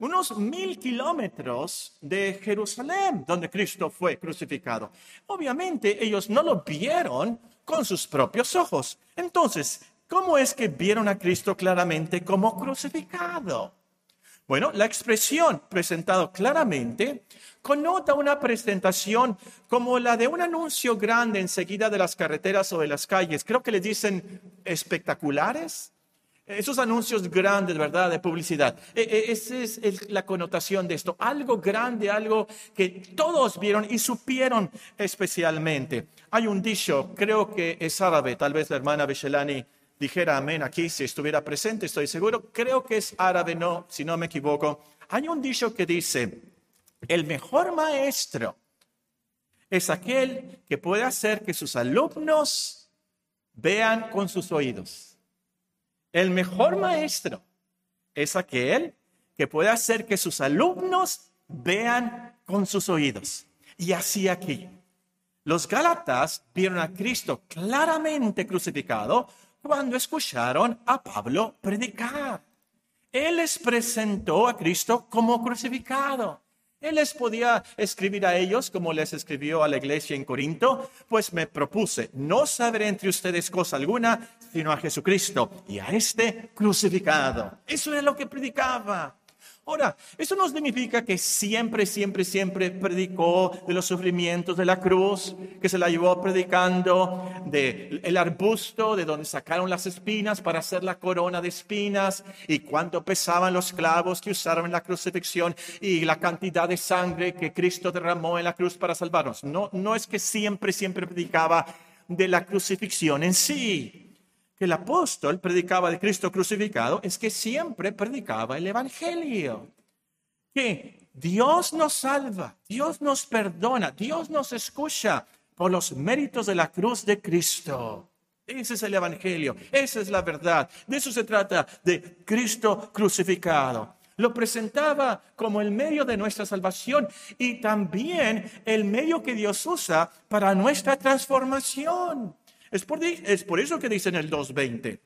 unos 0.00 0.36
mil 0.36 0.78
kilómetros 0.78 1.96
de 2.02 2.38
Jerusalén, 2.42 3.24
donde 3.26 3.48
Cristo 3.48 3.88
fue 3.88 4.18
crucificado. 4.18 4.92
Obviamente 5.28 6.04
ellos 6.04 6.28
no 6.28 6.42
lo 6.42 6.62
vieron 6.62 7.40
con 7.64 7.86
sus 7.86 8.06
propios 8.06 8.54
ojos. 8.54 8.98
Entonces, 9.16 9.80
¿cómo 10.06 10.36
es 10.36 10.52
que 10.52 10.68
vieron 10.68 11.08
a 11.08 11.18
Cristo 11.18 11.56
claramente 11.56 12.22
como 12.22 12.54
crucificado? 12.60 13.77
Bueno, 14.48 14.72
la 14.72 14.86
expresión 14.86 15.60
presentado 15.68 16.32
claramente 16.32 17.24
connota 17.60 18.14
una 18.14 18.40
presentación 18.40 19.36
como 19.68 19.98
la 19.98 20.16
de 20.16 20.26
un 20.26 20.40
anuncio 20.40 20.96
grande 20.96 21.38
enseguida 21.38 21.90
de 21.90 21.98
las 21.98 22.16
carreteras 22.16 22.72
o 22.72 22.78
de 22.78 22.86
las 22.86 23.06
calles. 23.06 23.44
Creo 23.44 23.62
que 23.62 23.70
le 23.70 23.80
dicen 23.80 24.40
espectaculares. 24.64 25.92
Esos 26.46 26.78
anuncios 26.78 27.28
grandes, 27.28 27.76
¿verdad? 27.76 28.08
De 28.08 28.20
publicidad. 28.20 28.74
E, 28.94 29.02
e, 29.02 29.32
esa 29.32 29.56
es 29.56 30.08
la 30.08 30.24
connotación 30.24 30.88
de 30.88 30.94
esto. 30.94 31.14
Algo 31.18 31.58
grande, 31.58 32.10
algo 32.10 32.48
que 32.74 32.88
todos 33.14 33.60
vieron 33.60 33.86
y 33.90 33.98
supieron 33.98 34.70
especialmente. 34.96 36.06
Hay 36.30 36.46
un 36.46 36.62
dicho, 36.62 37.12
creo 37.14 37.54
que 37.54 37.76
es 37.78 38.00
árabe, 38.00 38.36
tal 38.36 38.54
vez 38.54 38.70
la 38.70 38.76
hermana 38.76 39.04
Bechelani 39.04 39.62
dijera 39.98 40.36
amén 40.36 40.62
aquí, 40.62 40.88
si 40.88 41.04
estuviera 41.04 41.44
presente, 41.44 41.86
estoy 41.86 42.06
seguro, 42.06 42.52
creo 42.52 42.84
que 42.84 42.98
es 42.98 43.14
árabe, 43.18 43.54
no, 43.54 43.86
si 43.88 44.04
no 44.04 44.16
me 44.16 44.26
equivoco. 44.26 44.80
Hay 45.08 45.28
un 45.28 45.42
dicho 45.42 45.74
que 45.74 45.86
dice, 45.86 46.40
el 47.06 47.24
mejor 47.24 47.74
maestro 47.74 48.56
es 49.70 49.90
aquel 49.90 50.60
que 50.68 50.78
puede 50.78 51.02
hacer 51.02 51.44
que 51.44 51.54
sus 51.54 51.76
alumnos 51.76 52.90
vean 53.54 54.10
con 54.10 54.28
sus 54.28 54.52
oídos. 54.52 55.16
El 56.12 56.30
mejor 56.30 56.76
maestro 56.76 57.42
es 58.14 58.36
aquel 58.36 58.94
que 59.36 59.46
puede 59.46 59.68
hacer 59.68 60.06
que 60.06 60.16
sus 60.16 60.40
alumnos 60.40 61.30
vean 61.46 62.36
con 62.44 62.66
sus 62.66 62.88
oídos. 62.88 63.46
Y 63.76 63.92
así 63.92 64.28
aquí. 64.28 64.68
Los 65.44 65.68
Gálatas 65.68 66.44
vieron 66.54 66.78
a 66.78 66.92
Cristo 66.92 67.42
claramente 67.48 68.46
crucificado 68.46 69.28
cuando 69.62 69.96
escucharon 69.96 70.78
a 70.86 71.02
Pablo 71.02 71.56
predicar. 71.60 72.42
Él 73.10 73.36
les 73.36 73.58
presentó 73.58 74.48
a 74.48 74.56
Cristo 74.56 75.06
como 75.08 75.42
crucificado. 75.42 76.42
Él 76.80 76.94
les 76.94 77.12
podía 77.12 77.64
escribir 77.76 78.24
a 78.24 78.36
ellos 78.36 78.70
como 78.70 78.92
les 78.92 79.12
escribió 79.12 79.64
a 79.64 79.68
la 79.68 79.78
iglesia 79.78 80.14
en 80.14 80.24
Corinto, 80.24 80.90
pues 81.08 81.32
me 81.32 81.48
propuse 81.48 82.10
no 82.12 82.46
saber 82.46 82.82
entre 82.82 83.08
ustedes 83.08 83.50
cosa 83.50 83.76
alguna, 83.76 84.28
sino 84.52 84.70
a 84.70 84.76
Jesucristo 84.76 85.50
y 85.66 85.80
a 85.80 85.86
este 85.86 86.50
crucificado. 86.54 87.58
Eso 87.66 87.92
era 87.92 88.02
lo 88.02 88.14
que 88.14 88.26
predicaba. 88.26 89.16
Ahora, 89.68 89.94
eso 90.16 90.34
no 90.34 90.48
significa 90.48 91.04
que 91.04 91.18
siempre, 91.18 91.84
siempre, 91.84 92.24
siempre 92.24 92.70
predicó 92.70 93.52
de 93.66 93.74
los 93.74 93.84
sufrimientos 93.84 94.56
de 94.56 94.64
la 94.64 94.80
cruz, 94.80 95.36
que 95.60 95.68
se 95.68 95.76
la 95.76 95.90
llevó 95.90 96.22
predicando 96.22 97.30
del 97.44 98.00
el 98.02 98.16
arbusto 98.16 98.96
de 98.96 99.04
donde 99.04 99.26
sacaron 99.26 99.68
las 99.68 99.84
espinas 99.84 100.40
para 100.40 100.60
hacer 100.60 100.82
la 100.82 100.98
corona 100.98 101.42
de 101.42 101.48
espinas 101.48 102.24
y 102.46 102.60
cuánto 102.60 103.04
pesaban 103.04 103.52
los 103.52 103.74
clavos 103.74 104.22
que 104.22 104.30
usaron 104.30 104.64
en 104.64 104.72
la 104.72 104.82
crucifixión 104.82 105.54
y 105.82 106.00
la 106.06 106.18
cantidad 106.18 106.66
de 106.66 106.78
sangre 106.78 107.34
que 107.34 107.52
Cristo 107.52 107.92
derramó 107.92 108.38
en 108.38 108.44
la 108.44 108.54
cruz 108.54 108.78
para 108.78 108.94
salvarnos. 108.94 109.44
No, 109.44 109.68
no 109.74 109.94
es 109.94 110.06
que 110.06 110.18
siempre, 110.18 110.72
siempre 110.72 111.06
predicaba 111.06 111.66
de 112.08 112.26
la 112.26 112.46
crucifixión 112.46 113.22
en 113.22 113.34
sí 113.34 114.07
que 114.58 114.64
el 114.64 114.72
apóstol 114.72 115.38
predicaba 115.38 115.90
de 115.90 116.00
Cristo 116.00 116.32
crucificado 116.32 117.00
es 117.04 117.16
que 117.16 117.30
siempre 117.30 117.92
predicaba 117.92 118.58
el 118.58 118.66
Evangelio. 118.66 119.68
Que 120.52 121.08
Dios 121.12 121.72
nos 121.72 121.92
salva, 121.92 122.56
Dios 122.68 123.00
nos 123.00 123.24
perdona, 123.24 123.92
Dios 123.92 124.30
nos 124.30 124.52
escucha 124.52 125.26
por 125.54 125.70
los 125.70 125.92
méritos 125.92 126.46
de 126.46 126.56
la 126.56 126.72
cruz 126.72 127.04
de 127.04 127.20
Cristo. 127.20 128.08
Ese 128.46 128.74
es 128.74 128.82
el 128.82 128.94
Evangelio, 128.94 129.54
esa 129.70 130.00
es 130.00 130.08
la 130.08 130.22
verdad. 130.22 130.68
De 130.86 130.96
eso 130.96 131.12
se 131.12 131.22
trata, 131.22 131.66
de 131.84 132.18
Cristo 132.24 132.90
crucificado. 132.92 133.96
Lo 134.16 134.34
presentaba 134.34 135.22
como 135.36 135.60
el 135.60 135.70
medio 135.70 136.04
de 136.04 136.16
nuestra 136.16 136.44
salvación 136.44 137.06
y 137.36 137.60
también 137.60 138.50
el 138.64 138.84
medio 138.84 139.22
que 139.22 139.34
Dios 139.34 139.64
usa 139.66 140.10
para 140.28 140.56
nuestra 140.56 140.96
transformación. 140.96 142.34
Es 142.70 142.84
por, 142.84 143.02
es 143.02 143.44
por 143.44 143.60
eso 143.60 143.78
que 143.78 143.88
dice 143.88 144.08
en 144.08 144.16
el 144.16 144.30
2.20, 144.30 144.98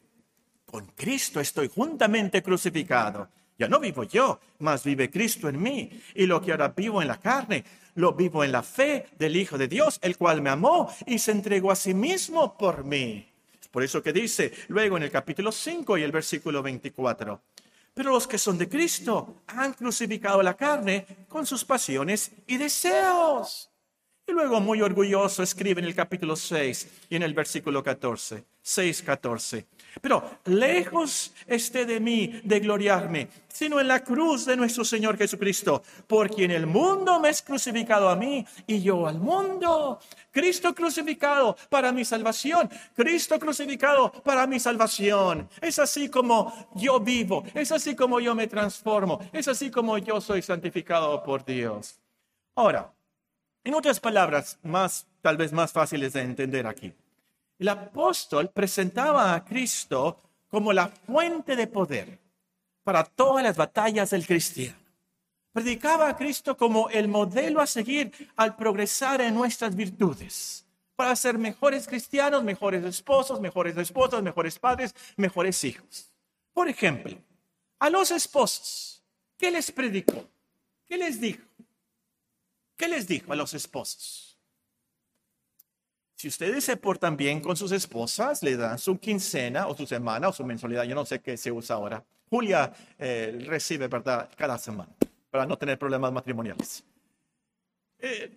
con 0.66 0.86
Cristo 0.86 1.40
estoy 1.40 1.68
juntamente 1.68 2.42
crucificado. 2.42 3.28
Ya 3.58 3.68
no 3.68 3.78
vivo 3.78 4.04
yo, 4.04 4.40
mas 4.58 4.82
vive 4.82 5.10
Cristo 5.10 5.48
en 5.48 5.62
mí. 5.62 5.90
Y 6.14 6.26
lo 6.26 6.40
que 6.40 6.50
ahora 6.50 6.68
vivo 6.68 7.02
en 7.02 7.08
la 7.08 7.20
carne, 7.20 7.64
lo 7.94 8.14
vivo 8.14 8.42
en 8.42 8.52
la 8.52 8.62
fe 8.62 9.06
del 9.18 9.36
Hijo 9.36 9.58
de 9.58 9.68
Dios, 9.68 9.98
el 10.02 10.16
cual 10.16 10.40
me 10.40 10.50
amó 10.50 10.92
y 11.06 11.18
se 11.18 11.32
entregó 11.32 11.70
a 11.70 11.76
sí 11.76 11.94
mismo 11.94 12.56
por 12.56 12.84
mí. 12.84 13.28
Es 13.60 13.68
por 13.68 13.82
eso 13.82 14.02
que 14.02 14.12
dice 14.12 14.52
luego 14.68 14.96
en 14.96 15.04
el 15.04 15.10
capítulo 15.10 15.52
5 15.52 15.98
y 15.98 16.02
el 16.02 16.10
versículo 16.10 16.62
24. 16.62 17.40
Pero 17.94 18.12
los 18.12 18.26
que 18.26 18.38
son 18.38 18.56
de 18.56 18.68
Cristo 18.68 19.42
han 19.48 19.74
crucificado 19.74 20.42
la 20.42 20.54
carne 20.54 21.06
con 21.28 21.46
sus 21.46 21.64
pasiones 21.64 22.32
y 22.46 22.56
deseos. 22.56 23.71
Luego, 24.32 24.60
muy 24.60 24.80
orgulloso, 24.80 25.42
escribe 25.42 25.82
en 25.82 25.86
el 25.86 25.94
capítulo 25.94 26.36
6 26.36 27.06
y 27.10 27.16
en 27.16 27.22
el 27.22 27.34
versículo 27.34 27.82
14, 27.82 28.42
6, 28.62 29.02
14. 29.02 29.66
Pero 30.00 30.38
lejos 30.46 31.34
esté 31.46 31.84
de 31.84 32.00
mí 32.00 32.40
de 32.42 32.60
gloriarme, 32.60 33.28
sino 33.46 33.78
en 33.78 33.88
la 33.88 34.02
cruz 34.02 34.46
de 34.46 34.56
nuestro 34.56 34.86
Señor 34.86 35.18
Jesucristo, 35.18 35.82
por 36.06 36.30
quien 36.30 36.50
el 36.50 36.66
mundo 36.66 37.20
me 37.20 37.28
es 37.28 37.42
crucificado 37.42 38.08
a 38.08 38.16
mí 38.16 38.44
y 38.66 38.80
yo 38.80 39.06
al 39.06 39.18
mundo. 39.18 40.00
Cristo 40.30 40.74
crucificado 40.74 41.54
para 41.68 41.92
mi 41.92 42.02
salvación, 42.02 42.70
Cristo 42.96 43.38
crucificado 43.38 44.10
para 44.24 44.46
mi 44.46 44.58
salvación. 44.58 45.46
Es 45.60 45.78
así 45.78 46.08
como 46.08 46.70
yo 46.74 47.00
vivo, 47.00 47.44
es 47.52 47.70
así 47.70 47.94
como 47.94 48.18
yo 48.18 48.34
me 48.34 48.46
transformo, 48.46 49.20
es 49.30 49.46
así 49.46 49.70
como 49.70 49.98
yo 49.98 50.22
soy 50.22 50.40
santificado 50.40 51.22
por 51.22 51.44
Dios. 51.44 51.98
Ahora, 52.54 52.91
en 53.64 53.74
otras 53.74 54.00
palabras, 54.00 54.58
más 54.62 55.06
tal 55.20 55.36
vez 55.36 55.52
más 55.52 55.72
fáciles 55.72 56.12
de 56.12 56.22
entender 56.22 56.66
aquí. 56.66 56.92
El 57.58 57.68
apóstol 57.68 58.50
presentaba 58.50 59.34
a 59.34 59.44
Cristo 59.44 60.18
como 60.48 60.72
la 60.72 60.88
fuente 60.88 61.54
de 61.56 61.66
poder 61.66 62.18
para 62.82 63.04
todas 63.04 63.44
las 63.44 63.56
batallas 63.56 64.10
del 64.10 64.26
cristiano. 64.26 64.76
Predicaba 65.52 66.08
a 66.08 66.16
Cristo 66.16 66.56
como 66.56 66.88
el 66.90 67.08
modelo 67.08 67.60
a 67.60 67.66
seguir 67.66 68.12
al 68.36 68.56
progresar 68.56 69.20
en 69.20 69.34
nuestras 69.34 69.76
virtudes, 69.76 70.66
para 70.96 71.14
ser 71.14 71.38
mejores 71.38 71.86
cristianos, 71.86 72.42
mejores 72.42 72.84
esposos, 72.84 73.40
mejores 73.40 73.76
esposas, 73.76 74.22
mejores 74.22 74.58
padres, 74.58 74.94
mejores 75.16 75.62
hijos. 75.64 76.10
Por 76.52 76.68
ejemplo, 76.68 77.16
a 77.78 77.90
los 77.90 78.10
esposos, 78.10 79.02
¿qué 79.36 79.50
les 79.50 79.70
predicó? 79.70 80.28
¿Qué 80.88 80.96
les 80.96 81.20
dijo? 81.20 81.42
¿Qué 82.76 82.88
les 82.88 83.06
dijo 83.06 83.32
a 83.32 83.36
los 83.36 83.54
esposos? 83.54 84.38
Si 86.14 86.28
ustedes 86.28 86.64
se 86.64 86.76
portan 86.76 87.16
bien 87.16 87.40
con 87.40 87.56
sus 87.56 87.72
esposas, 87.72 88.42
le 88.42 88.56
dan 88.56 88.78
su 88.78 88.98
quincena 88.98 89.66
o 89.66 89.76
su 89.76 89.86
semana 89.86 90.28
o 90.28 90.32
su 90.32 90.44
mensualidad, 90.44 90.84
yo 90.84 90.94
no 90.94 91.04
sé 91.04 91.20
qué 91.20 91.36
se 91.36 91.50
usa 91.50 91.76
ahora. 91.76 92.04
Julia 92.30 92.72
eh, 92.98 93.44
recibe, 93.46 93.88
¿verdad?, 93.88 94.30
cada 94.36 94.56
semana 94.56 94.94
para 95.30 95.46
no 95.46 95.56
tener 95.56 95.78
problemas 95.78 96.12
matrimoniales. 96.12 96.84
Eh, 97.98 98.30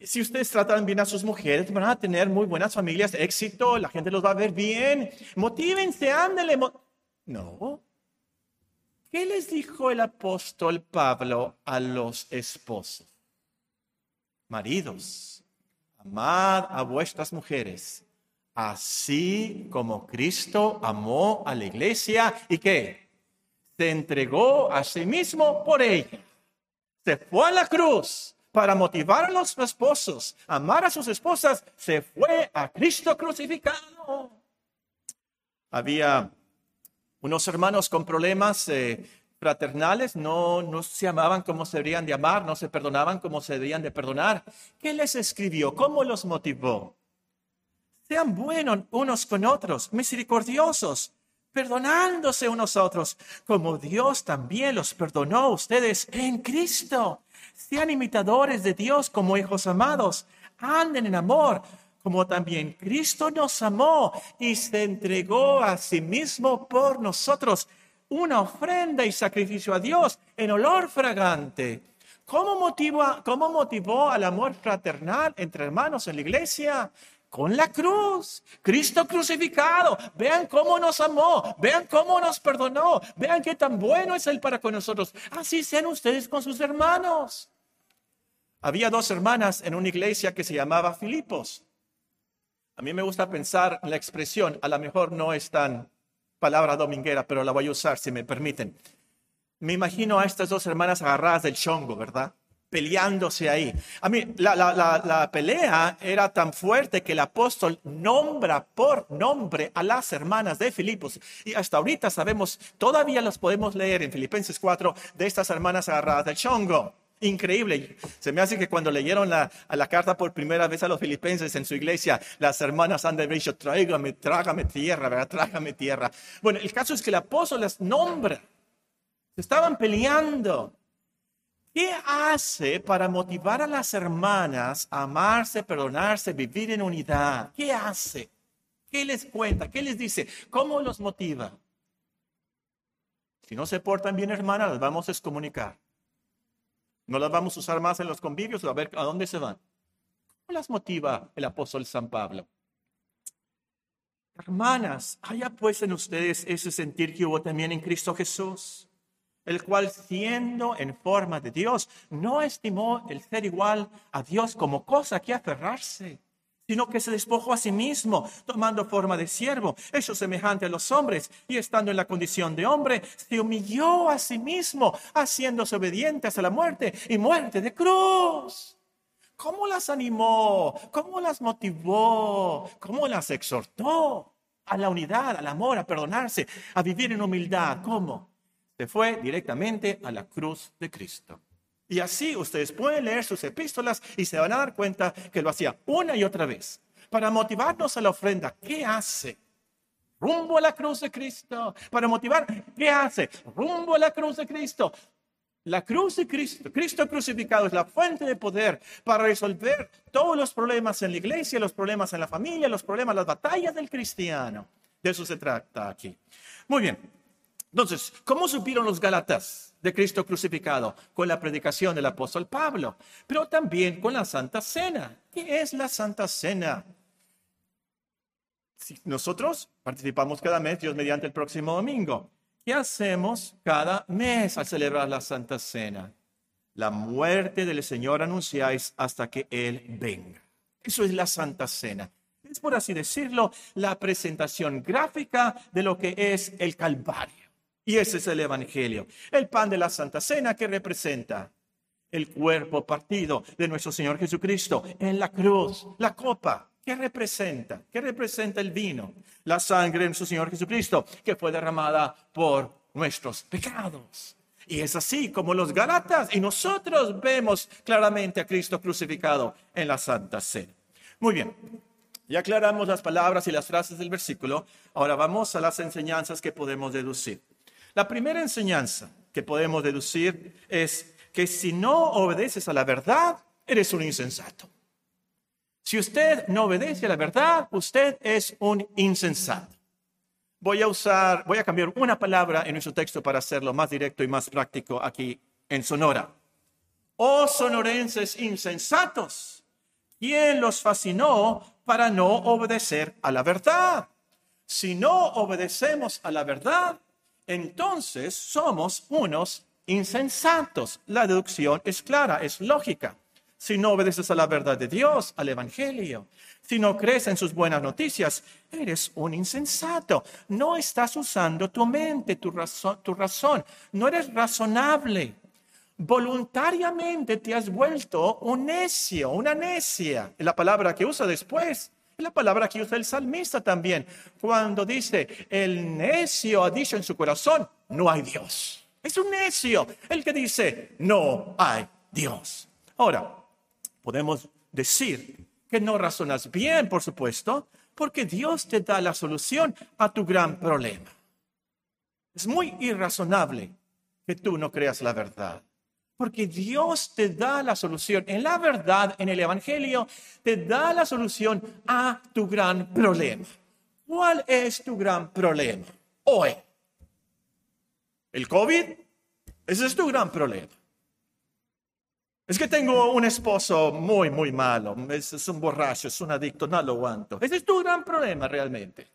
si 0.00 0.20
ustedes 0.20 0.48
tratan 0.48 0.86
bien 0.86 1.00
a 1.00 1.04
sus 1.04 1.24
mujeres, 1.24 1.70
van 1.72 1.84
a 1.84 1.98
tener 1.98 2.28
muy 2.28 2.46
buenas 2.46 2.72
familias, 2.72 3.12
éxito, 3.14 3.76
la 3.78 3.88
gente 3.88 4.10
los 4.10 4.24
va 4.24 4.30
a 4.30 4.34
ver 4.34 4.52
bien. 4.52 5.10
Motívense, 5.36 6.10
ándele. 6.10 6.56
no. 7.26 7.82
¿Qué 9.10 9.26
les 9.26 9.50
dijo 9.50 9.90
el 9.90 10.00
apóstol 10.00 10.80
Pablo 10.80 11.56
a 11.64 11.80
los 11.80 12.28
esposos? 12.30 13.08
Maridos, 14.50 15.44
amad 15.96 16.66
a 16.70 16.82
vuestras 16.82 17.32
mujeres, 17.32 18.04
así 18.52 19.68
como 19.70 20.08
Cristo 20.08 20.80
amó 20.82 21.44
a 21.46 21.54
la 21.54 21.66
iglesia 21.66 22.34
y 22.48 22.58
que 22.58 23.08
se 23.78 23.90
entregó 23.90 24.72
a 24.72 24.82
sí 24.82 25.06
mismo 25.06 25.62
por 25.62 25.80
ella. 25.80 26.18
Se 27.04 27.16
fue 27.16 27.46
a 27.46 27.52
la 27.52 27.66
cruz 27.68 28.34
para 28.50 28.74
motivar 28.74 29.26
a 29.26 29.30
los 29.30 29.56
esposos, 29.56 30.36
amar 30.48 30.84
a 30.84 30.90
sus 30.90 31.06
esposas, 31.06 31.64
se 31.76 32.02
fue 32.02 32.50
a 32.52 32.68
Cristo 32.70 33.16
crucificado. 33.16 34.32
Había 35.70 36.28
unos 37.20 37.46
hermanos 37.46 37.88
con 37.88 38.04
problemas 38.04 38.68
eh, 38.68 39.08
fraternales 39.40 40.16
no, 40.16 40.60
no 40.60 40.82
se 40.82 41.08
amaban 41.08 41.40
como 41.42 41.64
se 41.64 41.78
deberían 41.78 42.04
de 42.04 42.12
amar, 42.12 42.44
no 42.44 42.54
se 42.54 42.68
perdonaban 42.68 43.18
como 43.18 43.40
se 43.40 43.54
deberían 43.54 43.82
de 43.82 43.90
perdonar. 43.90 44.44
¿Qué 44.78 44.92
les 44.92 45.14
escribió? 45.14 45.74
¿Cómo 45.74 46.04
los 46.04 46.26
motivó? 46.26 46.94
Sean 48.06 48.34
buenos 48.34 48.80
unos 48.90 49.24
con 49.24 49.46
otros, 49.46 49.92
misericordiosos, 49.94 51.14
perdonándose 51.52 52.50
unos 52.50 52.76
a 52.76 52.84
otros, 52.84 53.16
como 53.46 53.78
Dios 53.78 54.24
también 54.24 54.74
los 54.74 54.92
perdonó 54.92 55.38
a 55.38 55.48
ustedes 55.48 56.06
en 56.12 56.38
Cristo. 56.38 57.22
Sean 57.54 57.88
imitadores 57.88 58.62
de 58.62 58.74
Dios 58.74 59.08
como 59.08 59.38
hijos 59.38 59.66
amados, 59.66 60.26
anden 60.58 61.06
en 61.06 61.14
amor, 61.14 61.62
como 62.02 62.26
también 62.26 62.74
Cristo 62.74 63.30
nos 63.30 63.62
amó 63.62 64.12
y 64.38 64.54
se 64.54 64.82
entregó 64.82 65.62
a 65.62 65.78
sí 65.78 66.02
mismo 66.02 66.68
por 66.68 67.00
nosotros 67.00 67.68
una 68.10 68.40
ofrenda 68.40 69.04
y 69.04 69.12
sacrificio 69.12 69.74
a 69.74 69.80
Dios 69.80 70.18
en 70.36 70.50
olor 70.50 70.88
fragante. 70.88 71.82
¿Cómo, 72.24 72.76
¿Cómo 73.24 73.48
motivó 73.48 74.10
al 74.10 74.24
amor 74.24 74.54
fraternal 74.54 75.34
entre 75.36 75.64
hermanos 75.64 76.06
en 76.06 76.16
la 76.16 76.22
iglesia? 76.22 76.92
Con 77.28 77.56
la 77.56 77.70
cruz, 77.70 78.42
Cristo 78.62 79.06
crucificado. 79.06 79.96
Vean 80.16 80.46
cómo 80.46 80.78
nos 80.78 81.00
amó, 81.00 81.56
vean 81.58 81.86
cómo 81.88 82.20
nos 82.20 82.40
perdonó, 82.40 83.00
vean 83.16 83.42
qué 83.42 83.54
tan 83.54 83.78
bueno 83.78 84.14
es 84.16 84.26
Él 84.26 84.40
para 84.40 84.60
con 84.60 84.74
nosotros. 84.74 85.14
Así 85.30 85.62
sean 85.62 85.86
ustedes 85.86 86.28
con 86.28 86.42
sus 86.42 86.60
hermanos. 86.60 87.48
Había 88.60 88.90
dos 88.90 89.10
hermanas 89.10 89.62
en 89.62 89.74
una 89.74 89.88
iglesia 89.88 90.34
que 90.34 90.44
se 90.44 90.54
llamaba 90.54 90.94
Filipos. 90.94 91.64
A 92.76 92.82
mí 92.82 92.92
me 92.92 93.02
gusta 93.02 93.30
pensar 93.30 93.78
la 93.82 93.96
expresión, 93.96 94.58
a 94.62 94.68
lo 94.68 94.78
mejor 94.78 95.12
no 95.12 95.32
es 95.32 95.50
tan 95.50 95.88
palabra 96.40 96.76
dominguera, 96.76 97.26
pero 97.26 97.44
la 97.44 97.52
voy 97.52 97.68
a 97.68 97.70
usar 97.70 97.98
si 97.98 98.10
me 98.10 98.24
permiten. 98.24 98.76
Me 99.60 99.74
imagino 99.74 100.18
a 100.18 100.24
estas 100.24 100.48
dos 100.48 100.66
hermanas 100.66 101.02
agarradas 101.02 101.42
del 101.42 101.54
chongo, 101.54 101.94
¿verdad? 101.94 102.32
Peleándose 102.70 103.50
ahí. 103.50 103.72
A 104.00 104.08
mí, 104.08 104.34
la, 104.38 104.56
la 104.56 105.30
pelea 105.30 105.98
era 106.00 106.32
tan 106.32 106.52
fuerte 106.52 107.02
que 107.02 107.12
el 107.12 107.18
apóstol 107.18 107.78
nombra 107.84 108.64
por 108.64 109.10
nombre 109.10 109.70
a 109.74 109.82
las 109.82 110.12
hermanas 110.12 110.58
de 110.58 110.72
Filipos. 110.72 111.20
Y 111.44 111.54
hasta 111.54 111.76
ahorita 111.76 112.10
sabemos, 112.10 112.58
todavía 112.78 113.20
las 113.20 113.38
podemos 113.38 113.74
leer 113.74 114.02
en 114.02 114.12
Filipenses 114.12 114.58
4 114.58 114.94
de 115.14 115.26
estas 115.26 115.50
hermanas 115.50 115.88
agarradas 115.88 116.24
del 116.24 116.36
chongo. 116.36 116.94
Increíble. 117.20 117.96
Se 118.18 118.32
me 118.32 118.40
hace 118.40 118.58
que 118.58 118.68
cuando 118.68 118.90
leyeron 118.90 119.28
la, 119.28 119.50
carta 119.90 120.16
por 120.16 120.32
primera 120.32 120.66
vez 120.68 120.82
a 120.82 120.88
los 120.88 120.98
filipenses 120.98 121.54
en 121.54 121.66
su 121.66 121.74
iglesia, 121.74 122.18
las 122.38 122.60
hermanas 122.62 123.04
han 123.04 123.16
de 123.16 123.24
haber 123.24 123.36
dicho, 123.36 123.56
tráigame, 123.56 124.14
trágame 124.14 124.64
tierra, 124.64 125.08
¿verdad? 125.10 125.28
Trágame 125.28 125.74
tierra. 125.74 126.10
Bueno, 126.40 126.58
el 126.60 126.72
caso 126.72 126.94
es 126.94 127.02
que 127.02 127.10
el 127.10 127.16
apóstol 127.16 127.60
las 127.60 127.78
nombra. 127.78 128.40
Se 129.34 129.40
estaban 129.42 129.76
peleando. 129.76 130.74
¿Qué 131.74 131.94
hace 132.04 132.80
para 132.80 133.08
motivar 133.08 133.62
a 133.62 133.66
las 133.66 133.92
hermanas 133.94 134.88
a 134.90 135.02
amarse, 135.02 135.62
perdonarse, 135.62 136.32
vivir 136.32 136.70
en 136.70 136.82
unidad? 136.82 137.52
¿Qué 137.54 137.70
hace? 137.72 138.30
¿Qué 138.90 139.04
les 139.04 139.26
cuenta? 139.26 139.70
¿Qué 139.70 139.82
les 139.82 139.96
dice? 139.96 140.26
¿Cómo 140.48 140.80
los 140.80 140.98
motiva? 140.98 141.52
Si 143.46 143.54
no 143.54 143.66
se 143.66 143.78
portan 143.78 144.16
bien, 144.16 144.30
hermanas, 144.30 144.78
vamos 144.80 145.08
a 145.08 145.12
excomunicar. 145.12 145.78
No 147.10 147.18
las 147.18 147.32
vamos 147.32 147.56
a 147.56 147.60
usar 147.60 147.80
más 147.80 147.98
en 147.98 148.06
los 148.06 148.20
convivios, 148.20 148.62
a 148.62 148.72
ver 148.72 148.88
a 148.94 149.02
dónde 149.02 149.26
se 149.26 149.36
van. 149.36 149.58
¿Cómo 150.46 150.56
las 150.56 150.70
motiva 150.70 151.28
el 151.34 151.44
apóstol 151.44 151.84
San 151.84 152.08
Pablo? 152.08 152.46
Hermanas, 154.36 155.18
haya 155.22 155.50
pues 155.50 155.82
en 155.82 155.92
ustedes 155.92 156.44
ese 156.46 156.70
sentir 156.70 157.12
que 157.12 157.26
hubo 157.26 157.42
también 157.42 157.72
en 157.72 157.80
Cristo 157.80 158.14
Jesús, 158.14 158.88
el 159.44 159.60
cual 159.64 159.90
siendo 159.90 160.76
en 160.76 160.94
forma 160.94 161.40
de 161.40 161.50
Dios, 161.50 161.88
no 162.10 162.42
estimó 162.42 163.04
el 163.10 163.20
ser 163.22 163.44
igual 163.44 163.90
a 164.12 164.22
Dios 164.22 164.54
como 164.54 164.84
cosa 164.84 165.18
que 165.18 165.34
aferrarse 165.34 166.20
sino 166.70 166.88
que 166.88 167.00
se 167.00 167.10
despojó 167.10 167.52
a 167.52 167.56
sí 167.56 167.72
mismo, 167.72 168.30
tomando 168.46 168.84
forma 168.84 169.16
de 169.16 169.26
siervo, 169.26 169.74
hecho 169.92 170.14
semejante 170.14 170.66
a 170.66 170.68
los 170.68 170.92
hombres, 170.92 171.28
y 171.48 171.56
estando 171.56 171.90
en 171.90 171.96
la 171.96 172.04
condición 172.04 172.54
de 172.54 172.64
hombre, 172.64 173.02
se 173.16 173.40
humilló 173.40 174.08
a 174.08 174.20
sí 174.20 174.38
mismo, 174.38 174.96
haciéndose 175.14 175.74
obediente 175.74 176.28
hasta 176.28 176.42
la 176.42 176.50
muerte 176.50 176.94
y 177.08 177.18
muerte 177.18 177.60
de 177.60 177.74
cruz. 177.74 178.78
¿Cómo 179.34 179.66
las 179.66 179.90
animó? 179.90 180.72
¿Cómo 180.92 181.20
las 181.20 181.40
motivó? 181.40 182.70
¿Cómo 182.78 183.08
las 183.08 183.32
exhortó 183.32 184.32
a 184.66 184.76
la 184.76 184.90
unidad, 184.90 185.38
al 185.38 185.48
amor, 185.48 185.76
a 185.76 185.84
perdonarse, 185.84 186.46
a 186.74 186.84
vivir 186.84 187.10
en 187.10 187.20
humildad? 187.20 187.78
¿Cómo? 187.82 188.30
Se 188.78 188.86
fue 188.86 189.16
directamente 189.16 189.98
a 190.04 190.12
la 190.12 190.24
cruz 190.28 190.72
de 190.78 190.88
Cristo. 190.88 191.40
Y 191.90 191.98
así 191.98 192.36
ustedes 192.36 192.70
pueden 192.70 193.04
leer 193.04 193.24
sus 193.24 193.42
epístolas 193.42 194.00
y 194.16 194.24
se 194.24 194.38
van 194.38 194.52
a 194.52 194.58
dar 194.58 194.74
cuenta 194.74 195.12
que 195.12 195.42
lo 195.42 195.50
hacía 195.50 195.76
una 195.86 196.14
y 196.16 196.22
otra 196.22 196.46
vez. 196.46 196.80
Para 197.10 197.32
motivarnos 197.32 197.96
a 197.96 198.00
la 198.00 198.10
ofrenda, 198.10 198.54
¿qué 198.62 198.84
hace? 198.84 199.36
Rumbo 200.20 200.56
a 200.56 200.60
la 200.60 200.72
cruz 200.72 201.00
de 201.00 201.10
Cristo. 201.10 201.74
Para 201.90 202.06
motivar, 202.06 202.46
¿qué 202.76 202.88
hace? 202.88 203.28
Rumbo 203.56 203.96
a 203.96 203.98
la 203.98 204.12
cruz 204.12 204.36
de 204.36 204.46
Cristo. 204.46 204.92
La 205.64 205.84
cruz 205.84 206.14
de 206.14 206.28
Cristo, 206.28 206.72
Cristo 206.72 207.08
crucificado 207.08 207.66
es 207.66 207.72
la 207.72 207.84
fuente 207.84 208.24
de 208.24 208.36
poder 208.36 208.80
para 209.02 209.24
resolver 209.24 209.90
todos 210.12 210.36
los 210.36 210.54
problemas 210.54 211.02
en 211.02 211.10
la 211.10 211.16
iglesia, 211.16 211.58
los 211.58 211.72
problemas 211.72 212.12
en 212.12 212.20
la 212.20 212.28
familia, 212.28 212.68
los 212.68 212.84
problemas, 212.84 213.16
las 213.16 213.26
batallas 213.26 213.74
del 213.74 213.90
cristiano. 213.90 214.64
De 215.02 215.10
eso 215.10 215.26
se 215.26 215.36
trata 215.36 215.88
aquí. 215.88 216.16
Muy 216.68 216.82
bien. 216.82 217.19
Entonces, 217.72 218.12
¿cómo 218.24 218.48
supieron 218.48 218.84
los 218.84 219.00
Galatas? 219.00 219.70
de 219.82 219.94
Cristo 219.94 220.26
crucificado, 220.26 220.94
con 221.14 221.28
la 221.28 221.40
predicación 221.40 221.94
del 221.94 222.06
apóstol 222.06 222.46
Pablo, 222.46 222.96
pero 223.26 223.48
también 223.48 224.00
con 224.00 224.12
la 224.12 224.24
Santa 224.24 224.60
Cena. 224.60 225.16
¿Qué 225.32 225.60
es 225.60 225.72
la 225.72 225.88
Santa 225.88 226.28
Cena? 226.28 226.84
Si 228.76 228.98
nosotros 229.04 229.68
participamos 229.82 230.40
cada 230.40 230.60
mes, 230.60 230.80
Dios 230.80 230.94
mediante 230.94 231.26
el 231.26 231.32
próximo 231.32 231.74
domingo. 231.74 232.30
¿Qué 232.64 232.74
hacemos 232.74 233.54
cada 233.62 234.04
mes 234.08 234.58
al 234.58 234.66
celebrar 234.66 235.08
la 235.08 235.20
Santa 235.20 235.58
Cena? 235.58 236.12
La 236.74 236.90
muerte 236.90 237.66
del 237.66 237.82
Señor 237.82 238.22
anunciáis 238.22 238.94
hasta 238.96 239.28
que 239.28 239.46
Él 239.50 239.84
venga. 240.00 240.42
Eso 240.82 241.04
es 241.04 241.12
la 241.12 241.26
Santa 241.26 241.66
Cena. 241.66 242.10
Es, 242.42 242.58
por 242.58 242.74
así 242.74 242.94
decirlo, 242.94 243.52
la 243.74 243.98
presentación 243.98 244.82
gráfica 244.82 245.54
de 245.72 245.82
lo 245.82 245.96
que 245.96 246.14
es 246.16 246.52
el 246.58 246.76
Calvario. 246.76 247.49
Y 247.84 247.96
ese 247.96 248.18
es 248.18 248.26
el 248.26 248.40
Evangelio. 248.40 249.06
El 249.30 249.48
pan 249.48 249.70
de 249.70 249.78
la 249.78 249.90
Santa 249.90 250.20
Cena 250.20 250.54
que 250.54 250.66
representa 250.66 251.50
el 252.10 252.28
cuerpo 252.28 252.84
partido 252.84 253.44
de 253.56 253.68
nuestro 253.68 253.92
Señor 253.92 254.18
Jesucristo 254.18 254.82
en 254.98 255.18
la 255.18 255.30
cruz, 255.30 255.86
la 255.98 256.14
copa. 256.14 256.68
¿Qué 256.84 256.94
representa? 256.94 257.82
¿Qué 257.90 258.00
representa 258.00 258.60
el 258.60 258.70
vino? 258.70 259.14
La 259.44 259.60
sangre 259.60 260.00
de 260.00 260.06
nuestro 260.06 260.26
Señor 260.26 260.50
Jesucristo 260.50 261.04
que 261.24 261.36
fue 261.36 261.52
derramada 261.52 262.14
por 262.32 262.72
nuestros 262.94 263.42
pecados. 263.42 264.36
Y 264.66 264.80
es 264.80 264.94
así 264.96 265.30
como 265.30 265.54
los 265.54 265.72
Galatas 265.72 266.34
y 266.34 266.40
nosotros 266.40 267.20
vemos 267.20 267.68
claramente 267.84 268.40
a 268.40 268.46
Cristo 268.46 268.80
crucificado 268.80 269.54
en 269.74 269.88
la 269.88 269.98
Santa 269.98 270.40
Cena. 270.40 270.72
Muy 271.18 271.34
bien, 271.34 271.54
ya 272.28 272.38
aclaramos 272.38 272.86
las 272.86 273.02
palabras 273.02 273.46
y 273.48 273.50
las 273.50 273.66
frases 273.66 273.98
del 273.98 274.08
versículo. 274.08 274.64
Ahora 274.94 275.16
vamos 275.16 275.54
a 275.56 275.60
las 275.60 275.80
enseñanzas 275.80 276.40
que 276.40 276.52
podemos 276.52 276.92
deducir. 276.92 277.42
La 277.94 278.06
primera 278.06 278.40
enseñanza 278.40 279.10
que 279.32 279.42
podemos 279.42 279.82
deducir 279.82 280.60
es 280.68 281.14
que 281.32 281.46
si 281.46 281.72
no 281.72 282.12
obedeces 282.12 282.68
a 282.68 282.72
la 282.72 282.84
verdad, 282.84 283.38
eres 283.66 283.92
un 283.92 284.02
insensato. 284.02 284.68
Si 285.82 285.98
usted 285.98 286.46
no 286.48 286.64
obedece 286.64 287.06
a 287.06 287.08
la 287.08 287.16
verdad, 287.16 287.68
usted 287.72 288.16
es 288.20 288.56
un 288.60 288.86
insensato. 288.96 289.76
Voy 290.60 290.82
a 290.82 290.88
usar, 290.88 291.44
voy 291.46 291.58
a 291.58 291.64
cambiar 291.64 291.92
una 291.96 292.18
palabra 292.18 292.62
en 292.66 292.72
nuestro 292.72 292.92
texto 292.92 293.22
para 293.22 293.38
hacerlo 293.38 293.72
más 293.72 293.90
directo 293.90 294.22
y 294.22 294.28
más 294.28 294.50
práctico 294.50 295.02
aquí 295.02 295.40
en 295.68 295.82
Sonora. 295.82 296.28
Oh 297.16 297.46
sonorenses 297.48 298.38
insensatos, 298.38 299.64
¿quién 300.18 300.60
los 300.60 300.80
fascinó 300.80 301.80
para 301.84 302.10
no 302.10 302.28
obedecer 302.28 303.14
a 303.22 303.32
la 303.32 303.42
verdad? 303.42 304.08
Si 304.66 304.94
no 304.94 305.26
obedecemos 305.28 306.20
a 306.22 306.30
la 306.30 306.44
verdad, 306.44 307.00
entonces 307.50 308.34
somos 308.34 309.04
unos 309.08 309.64
insensatos. 309.86 311.00
La 311.06 311.26
deducción 311.26 311.82
es 311.84 312.00
clara, 312.00 312.36
es 312.36 312.60
lógica. 312.60 313.16
Si 313.58 313.76
no 313.76 313.90
obedeces 313.90 314.30
a 314.30 314.34
la 314.36 314.46
verdad 314.46 314.78
de 314.78 314.88
Dios, 314.88 315.34
al 315.36 315.48
Evangelio, 315.48 316.28
si 316.62 316.78
no 316.78 316.96
crees 316.96 317.26
en 317.26 317.36
sus 317.36 317.52
buenas 317.52 317.82
noticias, 317.82 318.44
eres 318.70 319.10
un 319.16 319.34
insensato. 319.34 320.22
No 320.48 320.76
estás 320.76 321.16
usando 321.16 321.68
tu 321.70 321.84
mente, 321.84 322.36
tu 322.36 322.52
razón, 322.52 323.00
tu 323.02 323.14
razón. 323.14 323.64
No 323.92 324.06
eres 324.06 324.32
razonable. 324.32 325.34
Voluntariamente 325.98 327.36
te 327.38 327.52
has 327.52 327.68
vuelto 327.68 328.38
un 328.42 328.64
necio, 328.64 329.30
una 329.30 329.54
necia. 329.54 330.32
La 330.38 330.54
palabra 330.54 330.94
que 330.94 331.04
usa 331.04 331.26
después. 331.26 331.90
La 332.20 332.30
palabra 332.30 332.68
que 332.68 332.82
usa 332.82 332.96
el 332.96 333.04
salmista 333.04 333.60
también. 333.60 334.06
Cuando 334.40 334.84
dice, 334.84 335.46
el 335.48 335.96
necio 335.96 336.64
ha 336.64 336.70
dicho 336.70 336.96
en 336.96 337.02
su 337.02 337.16
corazón, 337.16 337.68
no 337.88 338.10
hay 338.10 338.22
Dios. 338.22 338.86
Es 339.02 339.16
un 339.16 339.30
necio 339.30 339.86
el 340.08 340.22
que 340.22 340.32
dice, 340.32 340.96
no 340.98 341.54
hay 341.56 341.88
Dios. 342.10 342.68
Ahora, 342.96 343.34
podemos 344.02 344.48
decir 344.70 345.46
que 345.68 345.80
no 345.80 345.96
razonas 345.96 346.50
bien, 346.50 346.88
por 346.88 347.02
supuesto, 347.02 347.68
porque 347.94 348.24
Dios 348.24 348.66
te 348.66 348.80
da 348.80 349.00
la 349.00 349.14
solución 349.14 349.74
a 349.98 350.12
tu 350.12 350.24
gran 350.24 350.58
problema. 350.58 351.10
Es 352.34 352.46
muy 352.46 352.74
irrazonable 352.80 353.70
que 354.26 354.34
tú 354.34 354.58
no 354.58 354.70
creas 354.70 355.00
la 355.00 355.12
verdad, 355.12 355.62
porque 356.20 356.46
Dios 356.46 357.14
te 357.14 357.30
da 357.30 357.62
la 357.62 357.74
solución. 357.74 358.22
En 358.26 358.42
la 358.42 358.58
verdad, 358.58 359.14
en 359.16 359.30
el 359.30 359.40
Evangelio, 359.40 360.06
te 360.42 360.54
da 360.66 360.92
la 360.92 361.06
solución 361.06 361.62
a 361.86 362.20
tu 362.34 362.46
gran 362.46 362.92
problema. 362.92 363.46
¿Cuál 364.06 364.44
es 364.46 364.84
tu 364.84 364.98
gran 364.98 365.32
problema 365.32 365.86
hoy? 366.24 366.50
¿El 368.32 368.46
COVID? 368.46 368.84
Ese 369.66 369.86
es 369.86 369.96
tu 369.96 370.08
gran 370.08 370.30
problema. 370.30 370.68
Es 372.46 372.58
que 372.58 372.68
tengo 372.68 373.14
un 373.14 373.24
esposo 373.24 373.90
muy, 373.90 374.28
muy 374.28 374.52
malo. 374.52 374.94
Es, 375.08 375.48
un 375.48 375.58
borracho, 375.58 376.08
es 376.08 376.20
un 376.20 376.32
adicto, 376.32 376.66
no 376.66 376.82
lo 376.82 376.92
aguanto. 376.92 377.38
Ese 377.40 377.56
es 377.56 377.64
tu 377.64 377.78
gran 377.78 378.04
problema 378.04 378.46
realmente. 378.46 379.08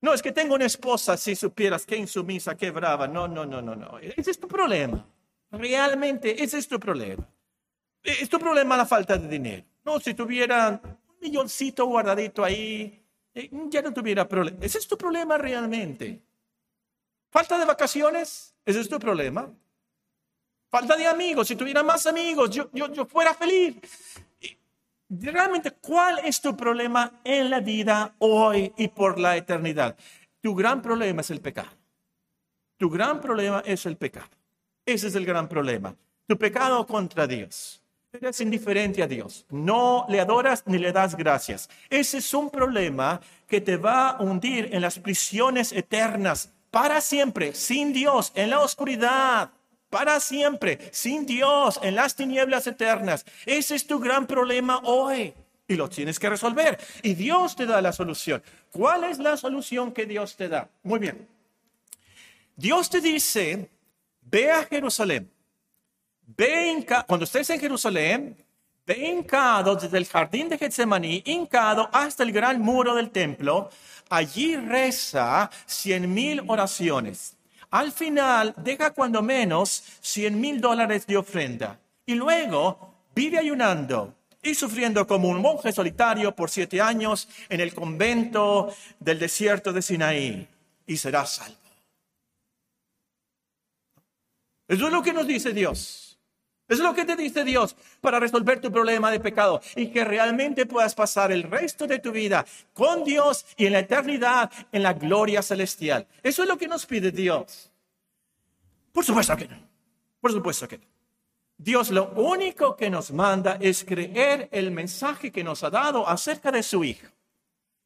No, 0.00 0.14
es 0.14 0.22
que 0.22 0.32
tengo 0.32 0.54
una 0.54 0.64
esposa, 0.64 1.18
si 1.18 1.36
supieras 1.36 1.84
qué 1.84 1.96
insumisa, 1.96 2.56
qué 2.56 2.70
brava. 2.70 3.06
No, 3.06 3.28
no, 3.28 3.44
no, 3.44 3.60
no, 3.60 3.76
no. 3.76 3.98
Ese 3.98 4.30
es 4.30 4.40
tu 4.40 4.48
problema. 4.48 5.06
Realmente, 5.50 6.42
ese 6.42 6.58
es 6.58 6.68
tu 6.68 6.78
problema. 6.78 7.28
Es 8.02 8.28
tu 8.28 8.38
problema 8.38 8.76
la 8.76 8.86
falta 8.86 9.18
de 9.18 9.28
dinero. 9.28 9.64
No, 9.84 9.98
si 10.00 10.14
tuviera 10.14 10.80
un 10.82 11.16
milloncito 11.20 11.86
guardadito 11.86 12.44
ahí, 12.44 13.04
eh, 13.34 13.50
ya 13.68 13.82
no 13.82 13.92
tuviera 13.92 14.26
problema. 14.26 14.58
Ese 14.60 14.78
es 14.78 14.86
tu 14.86 14.96
problema 14.96 15.36
realmente. 15.36 16.22
Falta 17.30 17.58
de 17.58 17.64
vacaciones, 17.64 18.54
ese 18.64 18.80
es 18.80 18.88
tu 18.88 18.98
problema. 18.98 19.52
Falta 20.68 20.96
de 20.96 21.06
amigos, 21.06 21.48
si 21.48 21.56
tuviera 21.56 21.82
más 21.82 22.06
amigos, 22.06 22.50
yo, 22.50 22.70
yo, 22.72 22.92
yo 22.92 23.04
fuera 23.06 23.34
feliz. 23.34 23.76
Realmente, 25.08 25.72
¿cuál 25.72 26.20
es 26.24 26.40
tu 26.40 26.56
problema 26.56 27.20
en 27.24 27.50
la 27.50 27.58
vida 27.58 28.14
hoy 28.18 28.72
y 28.76 28.86
por 28.86 29.18
la 29.18 29.36
eternidad? 29.36 29.96
Tu 30.40 30.54
gran 30.54 30.80
problema 30.80 31.20
es 31.20 31.30
el 31.30 31.40
pecado. 31.40 31.70
Tu 32.76 32.88
gran 32.88 33.20
problema 33.20 33.62
es 33.66 33.84
el 33.86 33.96
pecado. 33.96 34.39
Ese 34.86 35.08
es 35.08 35.14
el 35.14 35.26
gran 35.26 35.48
problema. 35.48 35.94
Tu 36.26 36.36
pecado 36.36 36.86
contra 36.86 37.26
Dios. 37.26 37.82
Eres 38.12 38.40
indiferente 38.40 39.02
a 39.02 39.06
Dios. 39.06 39.46
No 39.50 40.06
le 40.08 40.20
adoras 40.20 40.64
ni 40.66 40.78
le 40.78 40.92
das 40.92 41.16
gracias. 41.16 41.68
Ese 41.88 42.18
es 42.18 42.34
un 42.34 42.50
problema 42.50 43.20
que 43.46 43.60
te 43.60 43.76
va 43.76 44.10
a 44.10 44.22
hundir 44.22 44.68
en 44.72 44.82
las 44.82 44.98
prisiones 44.98 45.72
eternas 45.72 46.52
para 46.70 47.00
siempre, 47.00 47.54
sin 47.54 47.92
Dios, 47.92 48.32
en 48.34 48.50
la 48.50 48.60
oscuridad, 48.60 49.50
para 49.90 50.20
siempre, 50.20 50.78
sin 50.92 51.26
Dios, 51.26 51.78
en 51.82 51.94
las 51.94 52.14
tinieblas 52.16 52.66
eternas. 52.66 53.24
Ese 53.46 53.74
es 53.74 53.86
tu 53.86 53.98
gran 54.00 54.26
problema 54.26 54.80
hoy 54.84 55.34
y 55.68 55.76
lo 55.76 55.88
tienes 55.88 56.18
que 56.18 56.28
resolver. 56.28 56.78
Y 57.02 57.14
Dios 57.14 57.54
te 57.54 57.66
da 57.66 57.80
la 57.80 57.92
solución. 57.92 58.42
¿Cuál 58.72 59.04
es 59.04 59.18
la 59.18 59.36
solución 59.36 59.92
que 59.92 60.06
Dios 60.06 60.36
te 60.36 60.48
da? 60.48 60.68
Muy 60.82 60.98
bien. 60.98 61.28
Dios 62.56 62.90
te 62.90 63.00
dice, 63.00 63.68
ve 64.22 64.50
a 64.50 64.64
Jerusalén. 64.64 65.30
Ve 66.26 66.86
cuando 67.06 67.24
estés 67.24 67.50
en 67.50 67.60
Jerusalén, 67.60 68.36
ve 68.86 69.08
hincado 69.08 69.74
desde 69.76 69.98
el 69.98 70.06
jardín 70.06 70.48
de 70.48 70.58
Getsemaní, 70.58 71.22
hincado 71.26 71.88
hasta 71.92 72.22
el 72.22 72.32
gran 72.32 72.60
muro 72.60 72.94
del 72.94 73.10
templo 73.10 73.70
allí 74.10 74.56
reza 74.56 75.50
cien 75.64 76.12
mil 76.12 76.42
oraciones. 76.46 77.36
Al 77.70 77.92
final 77.92 78.52
deja 78.58 78.90
cuando 78.90 79.22
menos 79.22 79.82
cien 80.00 80.38
mil 80.40 80.60
dólares 80.60 81.06
de 81.06 81.16
ofrenda. 81.16 81.78
Y 82.04 82.14
luego 82.14 82.92
vive 83.14 83.38
ayunando 83.38 84.14
y 84.42 84.54
sufriendo 84.54 85.06
como 85.06 85.28
un 85.28 85.40
monje 85.40 85.72
solitario 85.72 86.34
por 86.34 86.50
siete 86.50 86.80
años 86.80 87.28
en 87.48 87.60
el 87.60 87.72
convento 87.72 88.74
del 88.98 89.18
desierto 89.18 89.72
de 89.72 89.82
Sinaí. 89.82 90.48
Y 90.86 90.96
será 90.96 91.24
salvo. 91.24 91.59
Eso 94.70 94.86
es 94.86 94.92
lo 94.92 95.02
que 95.02 95.12
nos 95.12 95.26
dice 95.26 95.52
Dios. 95.52 96.16
Eso 96.68 96.82
es 96.84 96.88
lo 96.88 96.94
que 96.94 97.04
te 97.04 97.16
dice 97.16 97.42
Dios 97.42 97.74
para 98.00 98.20
resolver 98.20 98.60
tu 98.60 98.70
problema 98.70 99.10
de 99.10 99.18
pecado 99.18 99.60
y 99.74 99.88
que 99.88 100.04
realmente 100.04 100.64
puedas 100.64 100.94
pasar 100.94 101.32
el 101.32 101.42
resto 101.42 101.88
de 101.88 101.98
tu 101.98 102.12
vida 102.12 102.46
con 102.72 103.02
Dios 103.02 103.44
y 103.56 103.66
en 103.66 103.72
la 103.72 103.80
eternidad 103.80 104.48
en 104.70 104.84
la 104.84 104.92
gloria 104.92 105.42
celestial. 105.42 106.06
Eso 106.22 106.44
es 106.44 106.48
lo 106.48 106.56
que 106.56 106.68
nos 106.68 106.86
pide 106.86 107.10
Dios. 107.10 107.72
Por 108.92 109.04
supuesto 109.04 109.36
que 109.36 109.48
no. 109.48 109.56
Por 110.20 110.30
supuesto 110.30 110.68
que 110.68 110.78
no. 110.78 110.84
Dios 111.58 111.90
lo 111.90 112.10
único 112.10 112.76
que 112.76 112.90
nos 112.90 113.10
manda 113.10 113.58
es 113.60 113.82
creer 113.82 114.48
el 114.52 114.70
mensaje 114.70 115.32
que 115.32 115.42
nos 115.42 115.64
ha 115.64 115.70
dado 115.70 116.08
acerca 116.08 116.52
de 116.52 116.62
su 116.62 116.84
Hijo. 116.84 117.08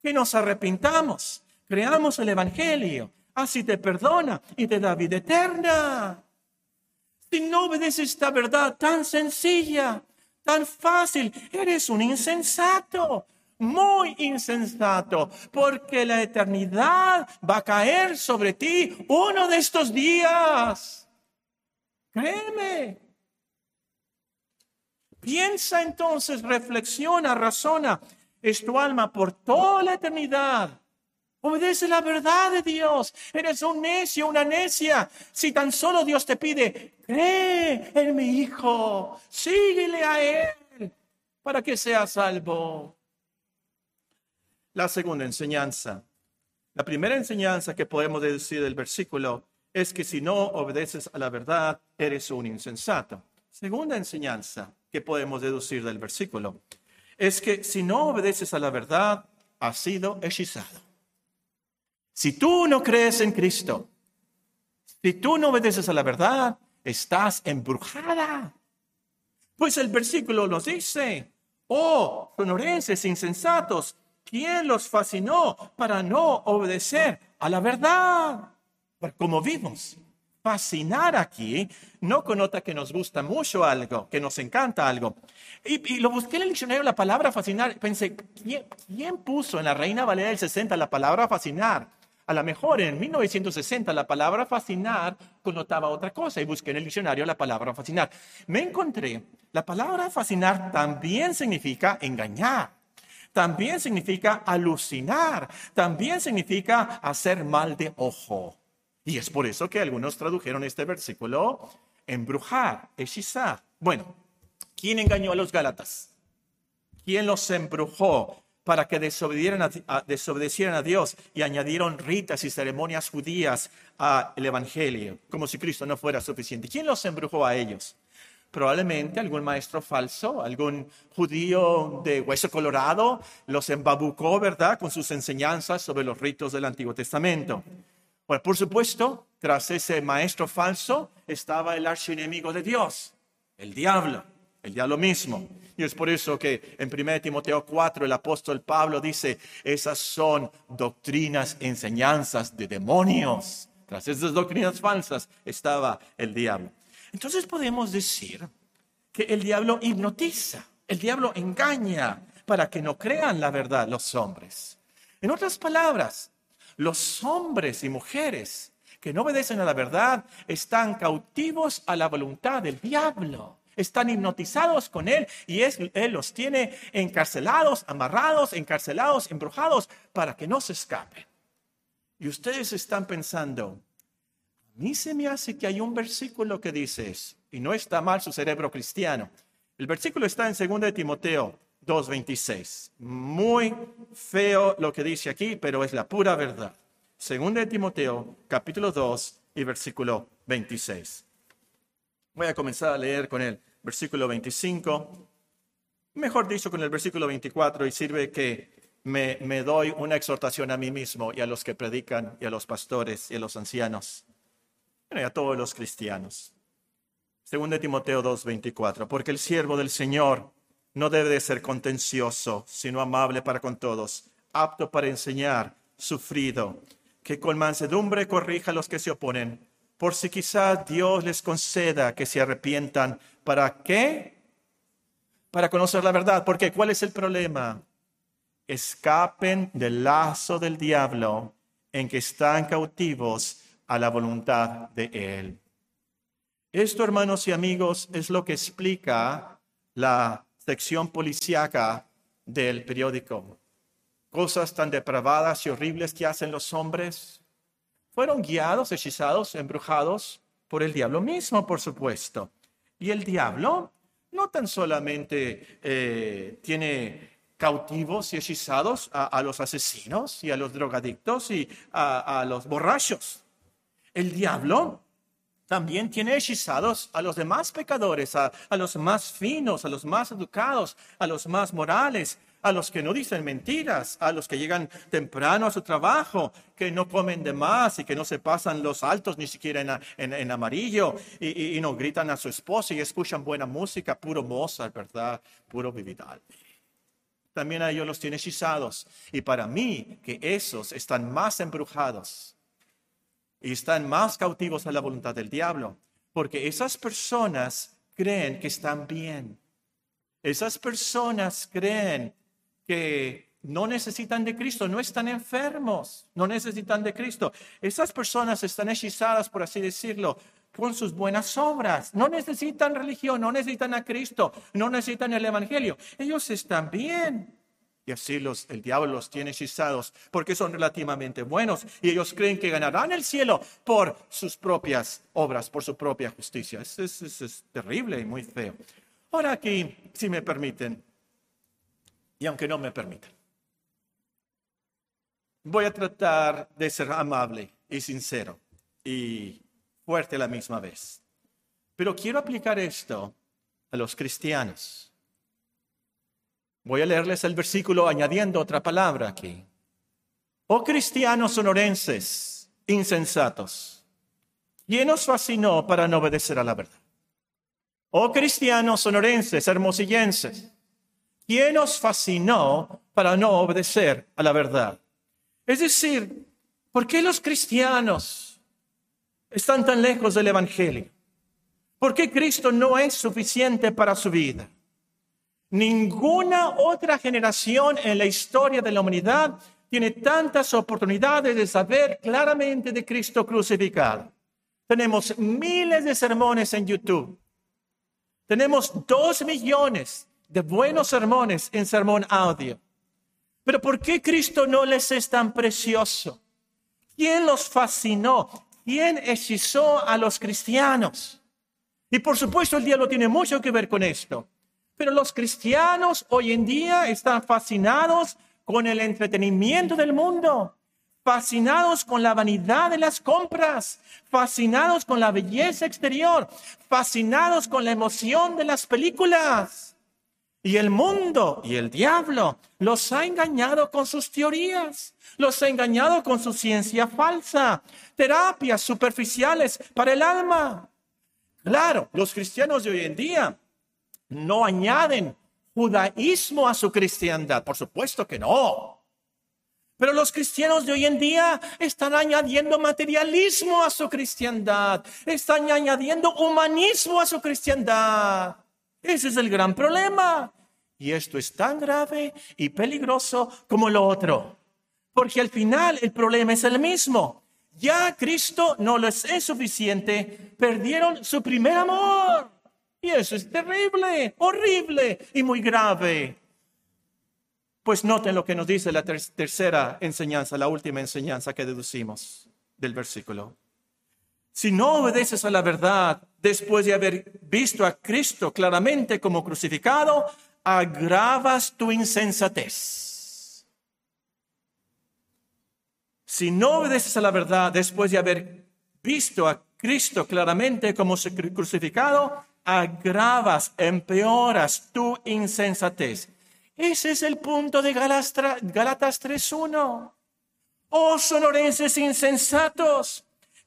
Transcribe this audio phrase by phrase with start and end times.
[0.02, 6.24] Que nos arrepintamos, creamos el Evangelio, así te perdona y te da vida eterna.
[7.34, 10.04] Si no obedeces esta verdad tan sencilla,
[10.44, 13.26] tan fácil, eres un insensato,
[13.58, 21.08] muy insensato, porque la eternidad va a caer sobre ti uno de estos días.
[22.12, 23.00] Créeme.
[25.18, 28.00] Piensa entonces, reflexiona, razona.
[28.40, 30.80] Es tu alma por toda la eternidad.
[31.46, 33.12] Obedece la verdad de Dios.
[33.30, 35.10] Eres un necio, una necia.
[35.30, 40.90] Si tan solo Dios te pide, cree en mi Hijo, síguele a Él
[41.42, 42.96] para que sea salvo.
[44.72, 46.02] La segunda enseñanza.
[46.72, 51.28] La primera enseñanza que podemos deducir del versículo es que si no obedeces a la
[51.28, 53.22] verdad, eres un insensato.
[53.50, 56.62] Segunda enseñanza que podemos deducir del versículo
[57.18, 59.26] es que si no obedeces a la verdad,
[59.60, 60.83] has sido hechizado.
[62.14, 63.88] Si tú no crees en Cristo,
[65.02, 68.54] si tú no obedeces a la verdad, estás embrujada.
[69.56, 71.32] Pues el versículo nos dice,
[71.66, 78.48] oh, sonorenses insensatos, ¿quién los fascinó para no obedecer a la verdad?
[79.18, 79.98] Como vimos,
[80.44, 81.68] fascinar aquí
[82.00, 85.16] no conota que nos gusta mucho algo, que nos encanta algo.
[85.64, 87.78] Y, lo busqué en el diccionario la palabra fascinar.
[87.78, 91.88] Pensé, ¿quién, puso en la Reina Valera del 60 la palabra fascinar?
[92.26, 96.84] A lo mejor en 1960 la palabra fascinar connotaba otra cosa y busqué en el
[96.84, 98.10] diccionario la palabra fascinar.
[98.46, 102.70] Me encontré, la palabra fascinar también significa engañar,
[103.32, 108.56] también significa alucinar, también significa hacer mal de ojo.
[109.04, 111.68] Y es por eso que algunos tradujeron este versículo
[112.06, 113.62] embrujar, hechizar.
[113.78, 114.14] Bueno,
[114.74, 116.14] ¿quién engañó a los Gálatas?
[117.04, 124.44] ¿Quién los embrujó para que desobedecieran a, Dios y añadieron ritas y ceremonias judías al
[124.44, 126.68] Evangelio, como si Cristo no fuera suficiente?
[126.68, 127.94] ¿Quién los embrujó a ellos?
[128.50, 135.82] Probablemente algún maestro falso, algún judío de hueso colorado, los embabucó, ¿verdad?, con sus enseñanzas
[135.82, 137.62] sobre los ritos del Antiguo Testamento.
[138.26, 143.12] Bueno, por supuesto, tras ese maestro falso estaba el archienemigo de Dios,
[143.58, 144.24] el diablo,
[144.64, 145.46] el diablo mismo.
[145.76, 150.50] Y es por eso que en 1 Timoteo 4 el apóstol Pablo dice, esas son
[150.68, 153.68] doctrinas, enseñanzas de demonios.
[153.86, 156.72] Tras esas doctrinas falsas estaba el diablo.
[157.12, 158.48] Entonces podemos decir
[159.12, 164.78] que el diablo hipnotiza, el diablo engaña para que no crean la verdad los hombres.
[165.20, 166.30] En otras palabras,
[166.76, 172.62] los hombres y mujeres que no obedecen a la verdad están cautivos a la voluntad
[172.62, 173.58] del diablo.
[173.76, 180.60] Están hipnotizados con él y él los tiene encarcelados, amarrados, encarcelados, embrujados para que no
[180.60, 181.24] se escapen.
[182.18, 183.80] Y ustedes están pensando,
[184.76, 188.00] a mí se me hace que hay un versículo que dice eso, y no está
[188.00, 189.30] mal su cerebro cristiano.
[189.76, 192.92] El versículo está en 2 de Timoteo 2.26.
[192.98, 193.74] Muy
[194.14, 196.74] feo lo que dice aquí, pero es la pura verdad.
[197.16, 201.24] Según de Timoteo, capítulo 2 y versículo 26.
[202.36, 205.28] Voy a comenzar a leer con el versículo 25,
[206.14, 210.90] mejor dicho, con el versículo 24, y sirve que me, doy una exhortación a mí
[210.90, 214.24] mismo y a los que predican, y a los pastores, y a los ancianos,
[215.12, 216.52] y a todos los cristianos.
[217.44, 220.50] Según de Timoteo 2.24, porque el siervo del Señor
[220.92, 226.82] no debe de ser contencioso, sino amable para con todos, apto para enseñar, sufrido,
[227.22, 232.14] que con mansedumbre corrija a los que se oponen, por si quizá Dios les conceda
[232.14, 233.18] que se arrepientan.
[233.42, 234.42] ¿Para qué?
[235.50, 236.44] Para conocer la verdad.
[236.44, 237.80] Porque ¿cuál es el problema?
[238.66, 241.54] Escapen del lazo del diablo
[241.92, 245.60] en que están cautivos a la voluntad de Él.
[246.72, 249.60] Esto, hermanos y amigos, es lo que explica
[249.94, 252.08] la sección policíaca
[252.44, 253.60] del periódico.
[254.30, 257.43] Cosas tan depravadas y horribles que hacen los hombres
[258.14, 262.50] fueron guiados, hechizados, embrujados por el diablo mismo, por supuesto.
[262.98, 263.92] Y el diablo
[264.32, 271.50] no tan solamente eh, tiene cautivos y hechizados a, los asesinos y a los drogadictos
[271.50, 273.42] y a, a los borrachos.
[274.12, 275.04] El diablo
[275.66, 280.96] también tiene hechizados a los demás pecadores, a, los más finos, a los más educados,
[281.18, 285.66] a los más morales, a los que no dicen mentiras, a los que llegan temprano
[285.66, 289.36] a su trabajo, que no comen de más y que no se pasan los altos
[289.36, 294.42] ni siquiera en, amarillo y, no gritan a su esposa y escuchan buena música, puro
[294.42, 295.42] Mozart, ¿verdad?
[295.68, 296.40] Puro Vividal.
[297.52, 299.06] También a ellos los tiene hechizados.
[299.30, 302.56] Y para mí, que esos están más embrujados
[303.60, 305.98] y están más cautivos a la voluntad del diablo,
[306.32, 309.58] porque esas personas creen que están bien.
[310.42, 312.32] Esas personas creen
[312.86, 317.52] que no necesitan de Cristo, no están enfermos, no necesitan de Cristo.
[317.80, 320.38] Esas personas están hechizadas, por así decirlo,
[320.76, 322.14] con sus buenas obras.
[322.14, 325.96] No necesitan religión, no necesitan a Cristo, no necesitan el Evangelio.
[326.18, 327.58] Ellos están bien.
[328.06, 332.58] Y así los, el diablo los tiene hechizados porque son relativamente buenos y ellos creen
[332.58, 336.82] que ganarán el cielo por sus propias obras, por su propia justicia.
[336.82, 338.74] Eso es, es terrible y muy feo.
[339.30, 341.02] Ahora aquí, si me permiten,
[342.38, 343.30] y aunque no me permitan,
[345.64, 348.60] voy a tratar de ser amable y sincero
[349.02, 349.60] y
[350.04, 351.22] fuerte a la misma vez.
[351.96, 353.34] Pero quiero aplicar esto
[353.90, 355.12] a los cristianos.
[356.82, 359.64] Voy a leerles el versículo añadiendo otra palabra aquí.
[360.66, 364.04] Oh cristianos sonorenses, insensatos,
[364.86, 366.98] ¿quién os fascinó para no obedecer a la verdad?
[368.10, 370.70] Oh cristianos sonorenses, hermosillenses,
[371.46, 374.98] ¿quién os fascinó para no obedecer a la verdad?
[375.66, 376.46] Es decir,
[376.92, 378.60] ¿por qué los cristianos
[379.50, 381.10] están tan lejos del Evangelio?
[381.98, 384.68] ¿Por qué Cristo no es suficiente para su vida?
[385.70, 392.92] Ninguna otra generación en la historia de la humanidad tiene tantas oportunidades de saber claramente
[392.92, 394.30] de Cristo crucificado.
[394.86, 397.38] Tenemos miles de sermones en YouTube.
[398.46, 402.78] Tenemos dos millones de buenos sermones en sermón audio.
[403.64, 406.40] Pero ¿por qué Cristo no les es tan precioso?
[407.16, 408.48] ¿Quién los fascinó?
[408.84, 411.42] ¿Quién hechizó a los cristianos?
[412.08, 414.46] Y por supuesto el diablo tiene mucho que ver con esto.
[414.96, 420.76] Pero los cristianos hoy en día están fascinados con el entretenimiento del mundo,
[421.24, 423.98] fascinados con la vanidad de las compras,
[424.30, 426.48] fascinados con la belleza exterior,
[426.88, 429.93] fascinados con la emoción de las películas.
[430.66, 436.22] Y el mundo y el diablo los ha engañado con sus teorías, los ha engañado
[436.22, 437.82] con su ciencia falsa,
[438.16, 440.88] terapias superficiales para el alma.
[441.62, 443.58] Claro, los cristianos de hoy en día
[444.30, 445.36] no añaden
[445.74, 449.02] judaísmo a su cristiandad, por supuesto que no.
[449.98, 456.34] Pero los cristianos de hoy en día están añadiendo materialismo a su cristiandad, están añadiendo
[456.36, 458.63] humanismo a su cristiandad.
[459.04, 460.52] Ese es el gran problema.
[460.98, 464.56] Y esto es tan grave y peligroso como lo otro.
[465.12, 467.44] Porque al final el problema es el mismo.
[467.76, 470.54] Ya Cristo no les es suficiente.
[470.58, 472.50] Perdieron su primer amor.
[473.02, 476.38] Y eso es terrible, horrible y muy grave.
[477.82, 482.94] Pues noten lo que nos dice la tercera enseñanza, la última enseñanza que deducimos del
[482.94, 483.54] versículo.
[484.52, 490.26] Si no obedeces a la verdad después de haber visto a Cristo claramente como crucificado,
[490.62, 493.66] agravas tu insensatez.
[496.26, 498.66] Si no obedeces a la verdad después de haber
[499.02, 501.16] visto a Cristo claramente como
[501.54, 506.28] crucificado, agravas, empeoras tu insensatez.
[506.76, 510.12] Ese es el punto de Galatas 3.1.
[510.90, 513.24] Oh sonorenses insensatos,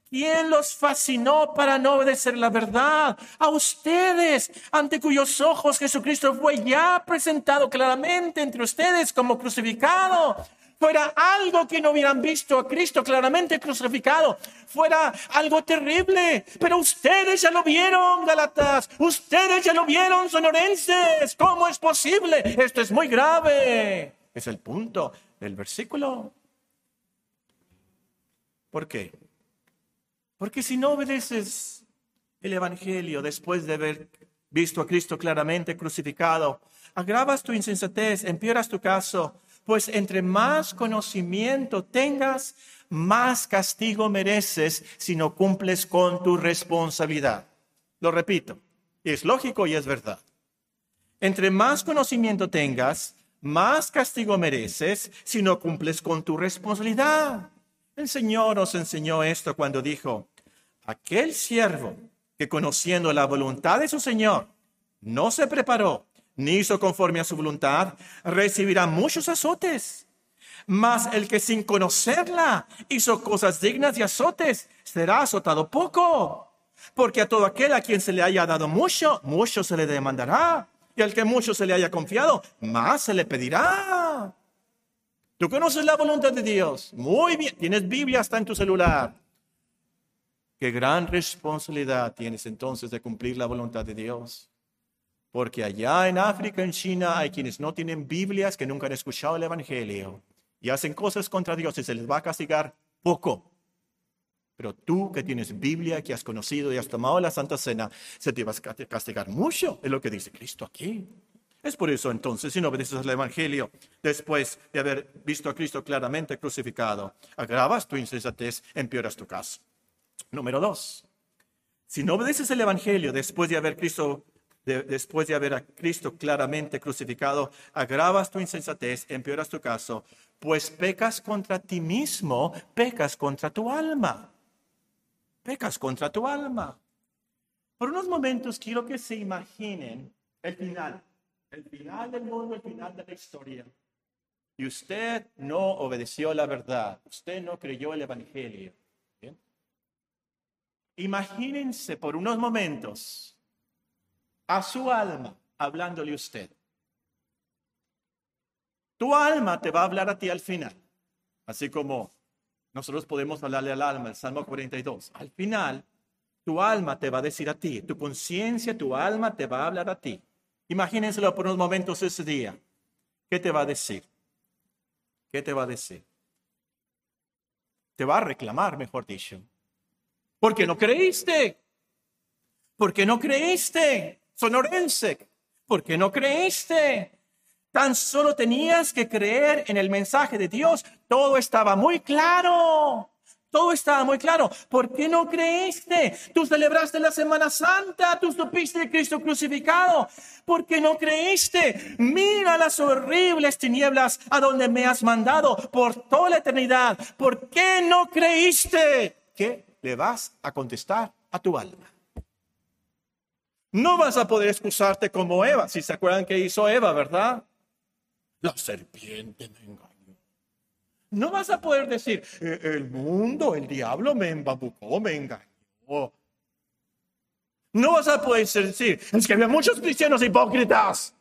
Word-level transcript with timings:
¿Quién 0.09 0.49
los 0.49 0.73
fascinó 0.73 1.53
para 1.53 1.77
no 1.77 1.95
obedecer 1.95 2.37
la 2.37 2.49
verdad? 2.49 3.17
A 3.39 3.49
ustedes, 3.49 4.49
ante 4.71 5.01
cuyos 5.01 5.41
ojos 5.41 5.77
Jesucristo 5.77 6.33
fue 6.33 6.63
ya 6.63 7.03
presentado 7.05 7.69
claramente 7.69 8.41
entre 8.41 8.63
ustedes 8.63 9.11
como 9.11 9.37
crucificado. 9.37 10.47
Fuera 10.79 11.11
algo 11.15 11.67
que 11.67 11.81
no 11.81 11.89
hubieran 11.89 12.21
visto 12.21 12.59
a 12.59 12.67
Cristo 12.67 13.03
claramente 13.03 13.59
crucificado. 13.59 14.37
Fuera 14.67 15.11
algo 15.31 15.63
terrible. 15.63 16.45
Pero 16.59 16.77
ustedes 16.77 17.41
ya 17.41 17.51
lo 17.51 17.63
vieron, 17.63 18.25
Galatas. 18.25 18.89
Ustedes 18.99 19.65
ya 19.65 19.73
lo 19.73 19.85
vieron, 19.85 20.29
sonorenses. 20.29 21.35
¿Cómo 21.35 21.67
es 21.67 21.79
posible? 21.79 22.43
Esto 22.45 22.81
es 22.81 22.91
muy 22.91 23.07
grave. 23.07 24.13
Es 24.33 24.45
el 24.45 24.59
punto 24.59 25.11
del 25.39 25.55
versículo. 25.55 26.31
¿Por 28.69 28.87
qué? 28.87 29.11
Porque 30.37 30.61
si 30.61 30.77
no 30.77 30.91
obedeces 30.91 31.83
el 32.41 32.53
Evangelio 32.53 33.21
después 33.21 33.65
de 33.65 33.73
haber 33.73 34.09
visto 34.49 34.81
a 34.81 34.87
Cristo 34.87 35.17
claramente 35.17 35.75
crucificado, 35.75 36.61
agravas 36.93 37.43
tu 37.43 37.53
insensatez, 37.53 38.23
empeoras 38.23 38.69
tu 38.69 38.79
caso, 38.79 39.41
pues 39.65 39.87
entre 39.89 40.21
más 40.21 40.73
conocimiento 40.73 41.83
tengas, 41.83 42.55
más 42.89 43.47
castigo 43.47 44.09
mereces 44.09 44.85
si 44.97 45.15
no 45.15 45.35
cumples 45.35 45.85
con 45.85 46.23
tu 46.23 46.37
responsabilidad. 46.37 47.45
Lo 47.99 48.11
repito, 48.11 48.59
es 49.03 49.25
lógico 49.25 49.67
y 49.67 49.75
es 49.75 49.85
verdad. 49.85 50.19
Entre 51.19 51.49
más 51.49 51.83
conocimiento 51.83 52.49
tengas, 52.49 53.15
más 53.41 53.91
castigo 53.91 54.37
mereces 54.37 55.11
si 55.23 55.41
no 55.41 55.59
cumples 55.59 56.01
con 56.01 56.23
tu 56.23 56.37
responsabilidad. 56.37 57.49
El 57.97 58.07
Señor 58.07 58.57
nos 58.57 58.75
enseñó 58.75 59.23
esto 59.23 59.55
cuando 59.55 59.81
dijo, 59.81 60.27
aquel 60.85 61.33
siervo 61.33 61.95
que 62.37 62.47
conociendo 62.47 63.11
la 63.11 63.25
voluntad 63.25 63.79
de 63.79 63.87
su 63.87 63.99
Señor 63.99 64.45
no 65.01 65.31
se 65.31 65.47
preparó 65.47 66.05
ni 66.35 66.57
hizo 66.57 66.79
conforme 66.79 67.19
a 67.19 67.23
su 67.23 67.35
voluntad, 67.35 67.95
recibirá 68.23 68.85
muchos 68.85 69.27
azotes. 69.29 70.05
Mas 70.67 71.11
el 71.11 71.27
que 71.27 71.39
sin 71.39 71.63
conocerla 71.63 72.67
hizo 72.87 73.23
cosas 73.23 73.59
dignas 73.61 73.95
de 73.95 74.03
azotes, 74.03 74.69
será 74.83 75.21
azotado 75.21 75.67
poco. 75.67 76.53
Porque 76.93 77.21
a 77.21 77.27
todo 77.27 77.47
aquel 77.47 77.73
a 77.73 77.81
quien 77.81 77.99
se 77.99 78.13
le 78.13 78.21
haya 78.21 78.45
dado 78.45 78.67
mucho, 78.67 79.19
mucho 79.23 79.63
se 79.63 79.75
le 79.75 79.87
demandará. 79.87 80.67
Y 80.95 81.01
al 81.01 81.15
que 81.15 81.23
mucho 81.23 81.55
se 81.55 81.65
le 81.65 81.73
haya 81.73 81.89
confiado, 81.89 82.43
más 82.59 83.01
se 83.01 83.15
le 83.15 83.25
pedirá. 83.25 84.35
Tú 85.37 85.49
conoces 85.49 85.85
la 85.85 85.95
voluntad 85.95 86.33
de 86.33 86.41
Dios. 86.41 86.93
Muy 86.93 87.37
bien. 87.37 87.55
Tienes 87.57 87.87
Biblia 87.87 88.21
hasta 88.21 88.37
en 88.37 88.45
tu 88.45 88.55
celular. 88.55 89.13
Qué 90.59 90.71
gran 90.71 91.05
responsabilidad 91.07 92.15
tienes 92.15 92.45
entonces 92.47 92.89
de 92.89 92.99
cumplir 92.99 93.37
la 93.37 93.45
voluntad 93.45 93.85
de 93.85 93.93
Dios. 93.93 94.49
Porque 95.31 95.63
allá 95.63 96.07
en 96.07 96.17
África, 96.17 96.63
en 96.63 96.71
China, 96.71 97.19
hay 97.19 97.29
quienes 97.29 97.59
no 97.59 97.73
tienen 97.73 98.07
Biblias, 98.07 98.57
que 98.57 98.65
nunca 98.65 98.87
han 98.87 98.93
escuchado 98.93 99.35
el 99.35 99.43
Evangelio 99.43 100.23
y 100.59 100.69
hacen 100.69 100.93
cosas 100.93 101.29
contra 101.29 101.55
Dios 101.55 101.77
y 101.77 101.83
se 101.83 101.93
les 101.93 102.09
va 102.09 102.17
a 102.17 102.21
castigar 102.21 102.75
poco. 103.01 103.43
Pero 104.55 104.73
tú 104.73 105.11
que 105.11 105.21
tienes 105.21 105.59
Biblia, 105.59 106.01
que 106.01 106.13
has 106.13 106.23
conocido 106.23 106.73
y 106.73 106.77
has 106.77 106.87
tomado 106.87 107.19
la 107.19 107.29
Santa 107.29 107.57
Cena, 107.57 107.91
se 108.17 108.33
te 108.33 108.43
va 108.43 108.51
a 108.51 108.85
castigar 108.87 109.29
mucho, 109.29 109.79
es 109.83 109.91
lo 109.91 110.01
que 110.01 110.09
dice 110.09 110.31
Cristo 110.31 110.65
aquí. 110.65 111.07
Es 111.67 111.75
por 111.75 111.89
eso 111.89 112.11
entonces, 112.11 112.53
si 112.53 112.61
no 112.61 112.69
obedeces 112.69 112.97
al 112.97 113.09
Evangelio, 113.09 113.69
después 114.01 114.57
de 114.71 114.79
haber 114.79 115.11
visto 115.25 115.49
a 115.49 115.53
Cristo 115.53 115.83
claramente 115.83 116.39
crucificado, 116.39 117.13
agravas 117.35 117.89
tu 117.89 117.97
insensatez, 117.97 118.63
empeoras 118.73 119.17
tu 119.17 119.27
caso. 119.27 119.59
Número 120.31 120.61
dos, 120.61 121.05
si 121.85 122.05
no 122.05 122.13
obedeces 122.13 122.49
el 122.51 122.61
Evangelio 122.61 123.11
después 123.11 123.49
de 123.49 123.57
haber 123.57 123.75
Cristo 123.75 124.23
después 124.63 125.27
de 125.27 125.35
haber 125.35 125.53
a 125.53 125.65
Cristo 125.65 126.15
claramente 126.17 126.79
crucificado, 126.79 127.51
agravas 127.73 128.31
tu 128.31 128.39
insensatez, 128.39 129.05
empeoras 129.09 129.49
tu 129.49 129.59
caso, 129.59 130.05
pues 130.39 130.69
pecas 130.69 131.19
contra 131.19 131.59
ti 131.59 131.81
mismo, 131.81 132.53
pecas 132.73 133.17
contra 133.17 133.49
tu 133.49 133.69
alma. 133.69 134.31
Pecas 135.43 135.77
contra 135.77 136.09
tu 136.09 136.25
alma. 136.25 136.77
Por 137.77 137.89
unos 137.89 138.07
momentos 138.07 138.57
quiero 138.57 138.85
que 138.85 138.97
se 138.97 139.15
imaginen 139.15 140.13
el 140.41 140.55
final, 140.55 141.01
el 141.51 141.63
final 141.63 142.11
del 142.11 142.23
mundo, 142.23 142.55
el 142.55 142.61
final 142.61 142.95
de 142.95 143.03
la 143.05 143.13
historia. 143.13 143.65
Y 144.57 144.65
usted 144.65 145.27
no 145.37 145.59
obedeció 145.59 146.33
la 146.33 146.45
verdad, 146.45 146.99
usted 147.05 147.41
no 147.43 147.59
creyó 147.59 147.93
el 147.93 148.01
Evangelio. 148.01 148.73
Imagínense 150.95 151.95
por 151.95 152.15
unos 152.15 152.39
momentos 152.39 153.37
a 154.47 154.63
su 154.63 154.91
alma 154.91 155.37
hablándole 155.59 156.13
usted. 156.15 156.49
Tu 158.97 159.13
alma 159.13 159.61
te 159.61 159.69
va 159.69 159.81
a 159.81 159.85
hablar 159.85 160.09
a 160.09 160.17
ti 160.17 160.29
al 160.29 160.39
final, 160.39 160.75
así 161.45 161.69
como 161.69 162.09
nosotros 162.73 163.05
podemos 163.05 163.43
hablarle 163.43 163.71
al 163.71 163.81
alma, 163.83 164.09
el 164.09 164.15
Salmo 164.15 164.43
42. 164.43 165.11
Al 165.13 165.29
final, 165.29 165.85
tu 166.43 166.59
alma 166.59 166.97
te 166.97 167.11
va 167.11 167.19
a 167.19 167.21
decir 167.21 167.47
a 167.47 167.53
ti, 167.53 167.83
tu 167.83 167.95
conciencia, 167.95 168.75
tu 168.75 168.95
alma 168.95 169.35
te 169.35 169.45
va 169.45 169.63
a 169.63 169.67
hablar 169.67 169.87
a 169.89 169.99
ti. 169.99 170.19
Imagínenselo 170.67 171.33
por 171.33 171.45
unos 171.45 171.57
momentos 171.57 172.01
ese 172.03 172.23
día. 172.23 172.57
¿Qué 173.29 173.39
te 173.39 173.51
va 173.51 173.61
a 173.61 173.65
decir? 173.65 174.03
¿Qué 175.31 175.41
te 175.41 175.53
va 175.53 175.63
a 175.63 175.67
decir? 175.67 176.03
Te 177.95 178.05
va 178.05 178.17
a 178.17 178.21
reclamar, 178.21 178.77
mejor 178.77 179.05
dicho. 179.05 179.41
¿Por 180.39 180.53
qué 180.53 180.67
no 180.67 180.77
creíste? 180.77 181.57
¿Por 182.77 182.93
qué 182.93 183.05
no 183.05 183.19
creíste? 183.19 184.21
sonorense. 184.37 185.29
¿Por 185.65 185.83
qué 185.83 185.97
no 185.97 186.11
creíste? 186.11 187.11
Tan 187.71 187.93
solo 187.95 188.35
tenías 188.35 188.93
que 188.93 189.09
creer 189.09 189.65
en 189.67 189.75
el 189.75 189.89
mensaje 189.89 190.37
de 190.37 190.47
Dios. 190.47 190.85
Todo 191.07 191.37
estaba 191.37 191.75
muy 191.75 191.99
claro. 191.99 193.09
Todo 193.49 193.71
estaba 193.71 194.03
muy 194.03 194.17
claro. 194.17 194.49
¿Por 194.69 194.93
qué 194.93 195.07
no 195.07 195.27
creíste? 195.27 196.17
Tú 196.33 196.45
celebraste 196.45 196.99
la 196.99 197.11
Semana 197.11 197.49
Santa, 197.49 198.19
tú 198.19 198.31
supiste 198.31 198.79
de 198.79 198.89
Cristo 198.89 199.21
crucificado. 199.21 200.09
¿Por 200.45 200.65
qué 200.65 200.81
no 200.81 200.97
creíste? 200.97 201.95
Mira 201.97 202.57
las 202.57 202.79
horribles 202.79 203.57
tinieblas 203.57 204.19
a 204.29 204.39
donde 204.39 204.67
me 204.67 204.85
has 204.85 205.01
mandado 205.01 205.55
por 205.71 205.95
toda 206.09 206.29
la 206.29 206.37
eternidad. 206.37 206.97
¿Por 207.15 207.49
qué 207.49 207.81
no 207.81 208.09
creíste? 208.09 209.15
¿Qué 209.35 209.65
le 209.81 209.95
vas 209.95 210.33
a 210.41 210.51
contestar 210.51 211.13
a 211.31 211.39
tu 211.39 211.57
alma? 211.57 211.91
No 213.71 213.97
vas 213.97 214.17
a 214.17 214.27
poder 214.27 214.49
excusarte 214.49 215.09
como 215.09 215.45
Eva, 215.45 215.67
si 215.69 215.81
se 215.81 215.93
acuerdan 215.93 216.25
que 216.25 216.37
hizo 216.37 216.67
Eva, 216.67 216.91
¿verdad? 216.93 217.43
La 218.41 218.55
serpiente 218.55 219.49
me. 219.49 219.86
No 221.09 221.31
vas 221.31 221.49
a 221.49 221.61
poder 221.61 221.87
decir, 221.87 222.23
e-, 222.41 222.59
el 222.63 222.89
mundo, 222.89 223.55
el 223.55 223.67
diablo 223.67 224.13
me 224.13 224.29
embabucó, 224.29 224.99
me 224.99 225.15
engañó. 225.15 226.11
No 227.73 227.93
vas 227.93 228.07
a 228.07 228.21
poder 228.21 228.47
decir, 228.47 228.99
es 229.13 229.27
que 229.27 229.33
había 229.33 229.47
muchos 229.47 229.79
cristianos 229.79 230.21
hipócritas. 230.21 231.13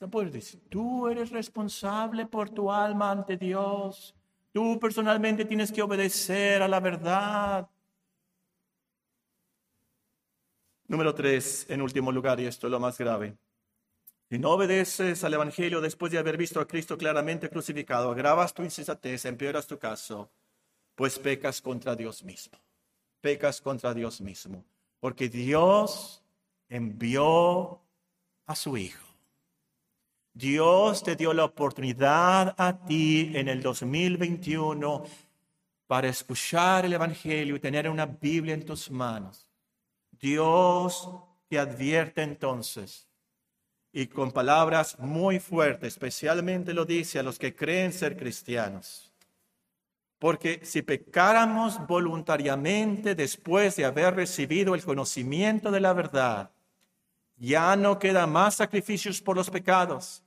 A 0.00 0.06
poder 0.06 0.30
decir, 0.30 0.60
tú 0.68 1.08
eres 1.08 1.30
responsable 1.30 2.26
por 2.26 2.50
tu 2.50 2.70
alma 2.70 3.10
ante 3.10 3.38
Dios. 3.38 4.14
Tú 4.52 4.78
personalmente 4.78 5.46
tienes 5.46 5.72
que 5.72 5.80
obedecer 5.80 6.60
a 6.60 6.68
la 6.68 6.78
verdad. 6.78 7.68
Número 10.86 11.14
tres, 11.14 11.64
en 11.70 11.80
último 11.80 12.12
lugar, 12.12 12.38
y 12.38 12.46
esto 12.46 12.66
es 12.66 12.70
lo 12.70 12.78
más 12.78 12.98
grave. 12.98 13.34
Si 14.30 14.38
no 14.38 14.52
obedeces 14.52 15.22
al 15.22 15.34
Evangelio 15.34 15.80
después 15.80 16.10
de 16.10 16.18
haber 16.18 16.36
visto 16.36 16.60
a 16.60 16.66
Cristo 16.66 16.96
claramente 16.96 17.50
crucificado, 17.50 18.10
agravas 18.10 18.54
tu 18.54 18.62
insensatez, 18.62 19.24
empeoras 19.26 19.66
tu 19.66 19.78
caso, 19.78 20.30
pues 20.94 21.18
pecas 21.18 21.60
contra 21.60 21.94
Dios 21.94 22.24
mismo. 22.24 22.58
Pecas 23.20 23.60
contra 23.60 23.92
Dios 23.94 24.20
mismo. 24.20 24.64
Porque 25.00 25.28
Dios 25.28 26.22
envió 26.68 27.80
a 28.46 28.56
su 28.56 28.76
Hijo. 28.76 29.04
Dios 30.32 31.02
te 31.02 31.14
dio 31.14 31.32
la 31.32 31.44
oportunidad 31.44 32.54
a 32.58 32.84
ti 32.84 33.30
en 33.34 33.48
el 33.48 33.62
2021 33.62 35.04
para 35.86 36.08
escuchar 36.08 36.86
el 36.86 36.94
Evangelio 36.94 37.54
y 37.56 37.60
tener 37.60 37.88
una 37.88 38.06
Biblia 38.06 38.54
en 38.54 38.64
tus 38.64 38.90
manos 38.90 39.46
Dios 40.24 41.08
te 41.48 41.58
advierte 41.58 42.22
entonces 42.22 43.06
y 43.96 44.08
con 44.08 44.32
palabras 44.32 44.98
muy 44.98 45.38
fuertes, 45.38 45.94
especialmente 45.94 46.74
lo 46.74 46.84
dice 46.84 47.20
a 47.20 47.22
los 47.22 47.38
que 47.38 47.54
creen 47.54 47.92
ser 47.92 48.16
cristianos. 48.16 49.12
Porque 50.18 50.60
si 50.64 50.82
pecáramos 50.82 51.78
voluntariamente 51.86 53.14
después 53.14 53.76
de 53.76 53.84
haber 53.84 54.16
recibido 54.16 54.74
el 54.74 54.82
conocimiento 54.82 55.70
de 55.70 55.78
la 55.78 55.92
verdad, 55.92 56.50
ya 57.36 57.76
no 57.76 58.00
queda 58.00 58.26
más 58.26 58.56
sacrificios 58.56 59.22
por 59.22 59.36
los 59.36 59.48
pecados, 59.48 60.24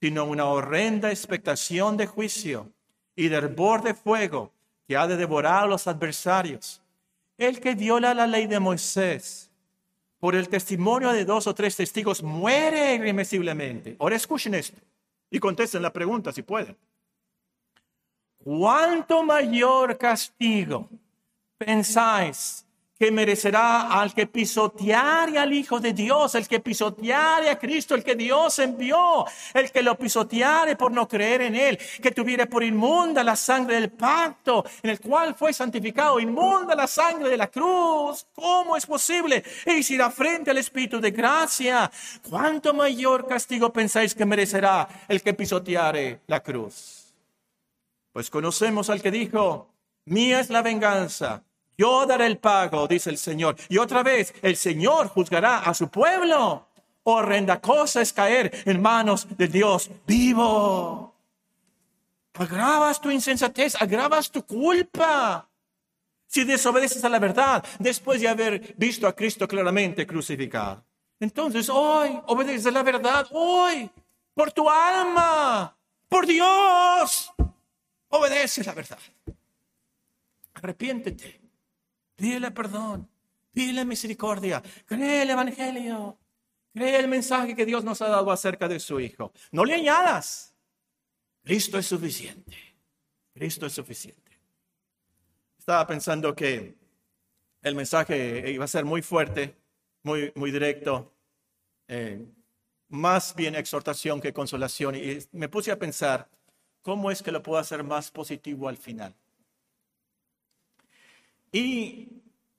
sino 0.00 0.24
una 0.24 0.46
horrenda 0.46 1.10
expectación 1.10 1.96
de 1.96 2.08
juicio 2.08 2.72
y 3.14 3.28
de 3.28 3.36
hervor 3.36 3.84
de 3.84 3.94
fuego 3.94 4.52
que 4.88 4.96
ha 4.96 5.06
de 5.06 5.16
devorar 5.16 5.64
a 5.64 5.68
los 5.68 5.86
adversarios 5.86 6.82
el 7.38 7.60
que 7.60 7.76
viola 7.76 8.12
la 8.12 8.26
ley 8.26 8.48
de 8.48 8.58
Moisés 8.58 9.52
por 10.24 10.34
el 10.34 10.48
testimonio 10.48 11.12
de 11.12 11.26
dos 11.26 11.46
o 11.46 11.54
tres 11.54 11.76
testigos 11.76 12.22
muere 12.22 12.94
irremisiblemente. 12.94 13.94
Ahora 13.98 14.16
escuchen 14.16 14.54
esto 14.54 14.80
y 15.30 15.38
contesten 15.38 15.82
la 15.82 15.92
pregunta 15.92 16.32
si 16.32 16.40
pueden. 16.40 16.78
¿Cuánto 18.38 19.22
mayor 19.22 19.98
castigo 19.98 20.88
pensáis 21.58 22.63
que 22.98 23.10
merecerá 23.10 24.00
al 24.00 24.14
que 24.14 24.26
pisoteare 24.26 25.38
al 25.38 25.52
Hijo 25.52 25.80
de 25.80 25.92
Dios, 25.92 26.34
el 26.36 26.46
que 26.46 26.60
pisoteare 26.60 27.50
a 27.50 27.58
Cristo, 27.58 27.94
el 27.94 28.04
que 28.04 28.14
Dios 28.14 28.58
envió, 28.60 29.24
el 29.52 29.70
que 29.72 29.82
lo 29.82 29.98
pisoteare 29.98 30.76
por 30.76 30.92
no 30.92 31.08
creer 31.08 31.42
en 31.42 31.56
Él, 31.56 31.78
que 32.00 32.12
tuviera 32.12 32.46
por 32.46 32.62
inmunda 32.62 33.24
la 33.24 33.34
sangre 33.34 33.80
del 33.80 33.90
pacto 33.90 34.64
en 34.82 34.90
el 34.90 35.00
cual 35.00 35.34
fue 35.34 35.52
santificado, 35.52 36.20
inmunda 36.20 36.74
la 36.74 36.86
sangre 36.86 37.28
de 37.30 37.36
la 37.36 37.48
cruz. 37.48 38.26
¿Cómo 38.34 38.76
es 38.76 38.86
posible? 38.86 39.42
Y 39.66 39.82
si 39.82 39.96
la 39.96 40.10
frente 40.10 40.52
al 40.52 40.58
Espíritu 40.58 41.00
de 41.00 41.10
gracia, 41.10 41.90
¿cuánto 42.28 42.72
mayor 42.74 43.26
castigo 43.26 43.72
pensáis 43.72 44.14
que 44.14 44.24
merecerá 44.24 44.88
el 45.08 45.20
que 45.20 45.34
pisoteare 45.34 46.20
la 46.28 46.40
cruz? 46.40 47.12
Pues 48.12 48.30
conocemos 48.30 48.88
al 48.88 49.02
que 49.02 49.10
dijo, 49.10 49.68
mía 50.04 50.38
es 50.38 50.48
la 50.50 50.62
venganza 50.62 51.42
yo 51.76 52.06
daré 52.06 52.26
el 52.26 52.38
pago, 52.38 52.86
dice 52.86 53.10
el 53.10 53.18
Señor. 53.18 53.56
Y 53.68 53.78
otra 53.78 54.02
vez, 54.02 54.34
el 54.42 54.56
Señor 54.56 55.08
juzgará 55.08 55.58
a 55.58 55.74
su 55.74 55.88
pueblo. 55.88 56.68
Horrenda 57.04 57.60
cosa 57.60 58.00
es 58.00 58.12
caer 58.12 58.62
en 58.64 58.80
manos 58.80 59.26
de 59.36 59.48
Dios 59.48 59.90
vivo. 60.06 61.14
Agravas 62.34 63.00
tu 63.00 63.10
insensatez, 63.10 63.74
agravas 63.80 64.30
tu 64.30 64.44
culpa. 64.44 65.48
Si 66.26 66.44
desobedeces 66.44 67.04
a 67.04 67.08
la 67.08 67.18
verdad 67.18 67.64
después 67.78 68.20
de 68.20 68.28
haber 68.28 68.74
visto 68.76 69.06
a 69.06 69.14
Cristo 69.14 69.46
claramente 69.46 70.06
crucificado. 70.06 70.84
Entonces 71.20 71.68
hoy 71.68 72.18
obedeces 72.26 72.66
a 72.66 72.70
la 72.70 72.82
verdad, 72.82 73.26
hoy, 73.30 73.88
por 74.34 74.50
tu 74.50 74.68
alma, 74.68 75.76
por 76.08 76.26
Dios. 76.26 77.32
Obedece 78.08 78.64
la 78.64 78.72
verdad. 78.72 78.98
Arrepiéntete. 80.54 81.43
Pídele 82.16 82.50
perdón, 82.50 83.08
pídele 83.52 83.84
misericordia, 83.84 84.62
cree 84.86 85.22
el 85.22 85.30
Evangelio, 85.30 86.18
cree 86.72 86.98
el 86.98 87.08
mensaje 87.08 87.54
que 87.54 87.66
Dios 87.66 87.84
nos 87.84 88.00
ha 88.02 88.08
dado 88.08 88.30
acerca 88.30 88.68
de 88.68 88.80
su 88.80 89.00
Hijo. 89.00 89.32
No 89.50 89.64
le 89.64 89.74
añadas. 89.74 90.54
Cristo 91.42 91.78
es 91.78 91.86
suficiente. 91.86 92.56
Cristo 93.32 93.66
es 93.66 93.72
suficiente. 93.72 94.22
Estaba 95.58 95.86
pensando 95.86 96.34
que 96.34 96.76
el 97.62 97.74
mensaje 97.74 98.50
iba 98.50 98.64
a 98.64 98.68
ser 98.68 98.84
muy 98.84 99.02
fuerte, 99.02 99.56
muy, 100.02 100.32
muy 100.34 100.50
directo, 100.50 101.14
eh, 101.88 102.24
más 102.88 103.34
bien 103.34 103.54
exhortación 103.54 104.20
que 104.20 104.32
consolación. 104.32 104.94
Y 104.94 105.18
me 105.32 105.48
puse 105.48 105.72
a 105.72 105.78
pensar, 105.78 106.28
¿cómo 106.82 107.10
es 107.10 107.22
que 107.22 107.32
lo 107.32 107.42
puedo 107.42 107.58
hacer 107.58 107.82
más 107.82 108.10
positivo 108.10 108.68
al 108.68 108.76
final? 108.76 109.14
Y 111.54 112.08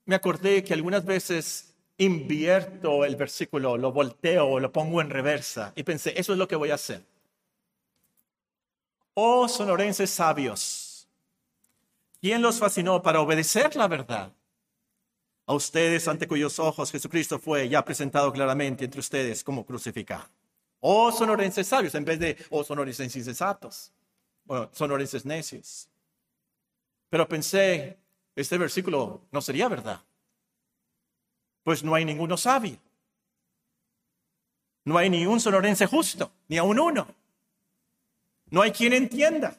me 0.06 0.14
acordé 0.14 0.64
que 0.64 0.72
algunas 0.72 1.04
veces 1.04 1.76
invierto 1.98 3.04
el 3.04 3.14
versículo, 3.14 3.76
lo 3.76 3.92
volteo 3.92 4.58
lo 4.58 4.72
pongo 4.72 5.02
en 5.02 5.10
reversa 5.10 5.74
y 5.76 5.82
pensé, 5.82 6.14
eso 6.18 6.32
es 6.32 6.38
lo 6.38 6.48
que 6.48 6.56
voy 6.56 6.70
a 6.70 6.76
hacer. 6.76 7.04
Oh 9.12 9.48
sonorenses 9.48 10.08
sabios, 10.08 11.06
¿quién 12.22 12.40
los 12.40 12.58
fascinó 12.58 13.02
para 13.02 13.20
obedecer 13.20 13.76
la 13.76 13.86
verdad? 13.86 14.32
A 15.44 15.52
ustedes 15.52 16.08
ante 16.08 16.26
cuyos 16.26 16.58
ojos 16.58 16.90
Jesucristo 16.90 17.38
fue 17.38 17.68
ya 17.68 17.84
presentado 17.84 18.32
claramente 18.32 18.86
entre 18.86 19.00
ustedes 19.00 19.44
como 19.44 19.66
crucificado. 19.66 20.24
Oh 20.80 21.12
sonorenses 21.12 21.66
sabios, 21.66 21.94
en 21.94 22.04
vez 22.06 22.18
de 22.18 22.38
oh 22.48 22.64
sonorenses 22.64 23.14
insensatos, 23.14 23.92
o 24.46 24.70
sonorenses 24.72 25.26
necios. 25.26 25.86
Pero 27.10 27.28
pensé, 27.28 27.98
este 28.36 28.58
versículo 28.58 29.22
no 29.32 29.40
sería 29.40 29.68
verdad. 29.68 30.00
Pues 31.64 31.82
no 31.82 31.94
hay 31.94 32.04
ninguno 32.04 32.36
sabio. 32.36 32.78
No 34.84 34.98
hay 34.98 35.10
ni 35.10 35.26
un 35.26 35.40
sonorense 35.40 35.86
justo, 35.86 36.30
ni 36.46 36.58
aun 36.58 36.78
uno. 36.78 37.08
No 38.50 38.62
hay 38.62 38.70
quien 38.70 38.92
entienda. 38.92 39.58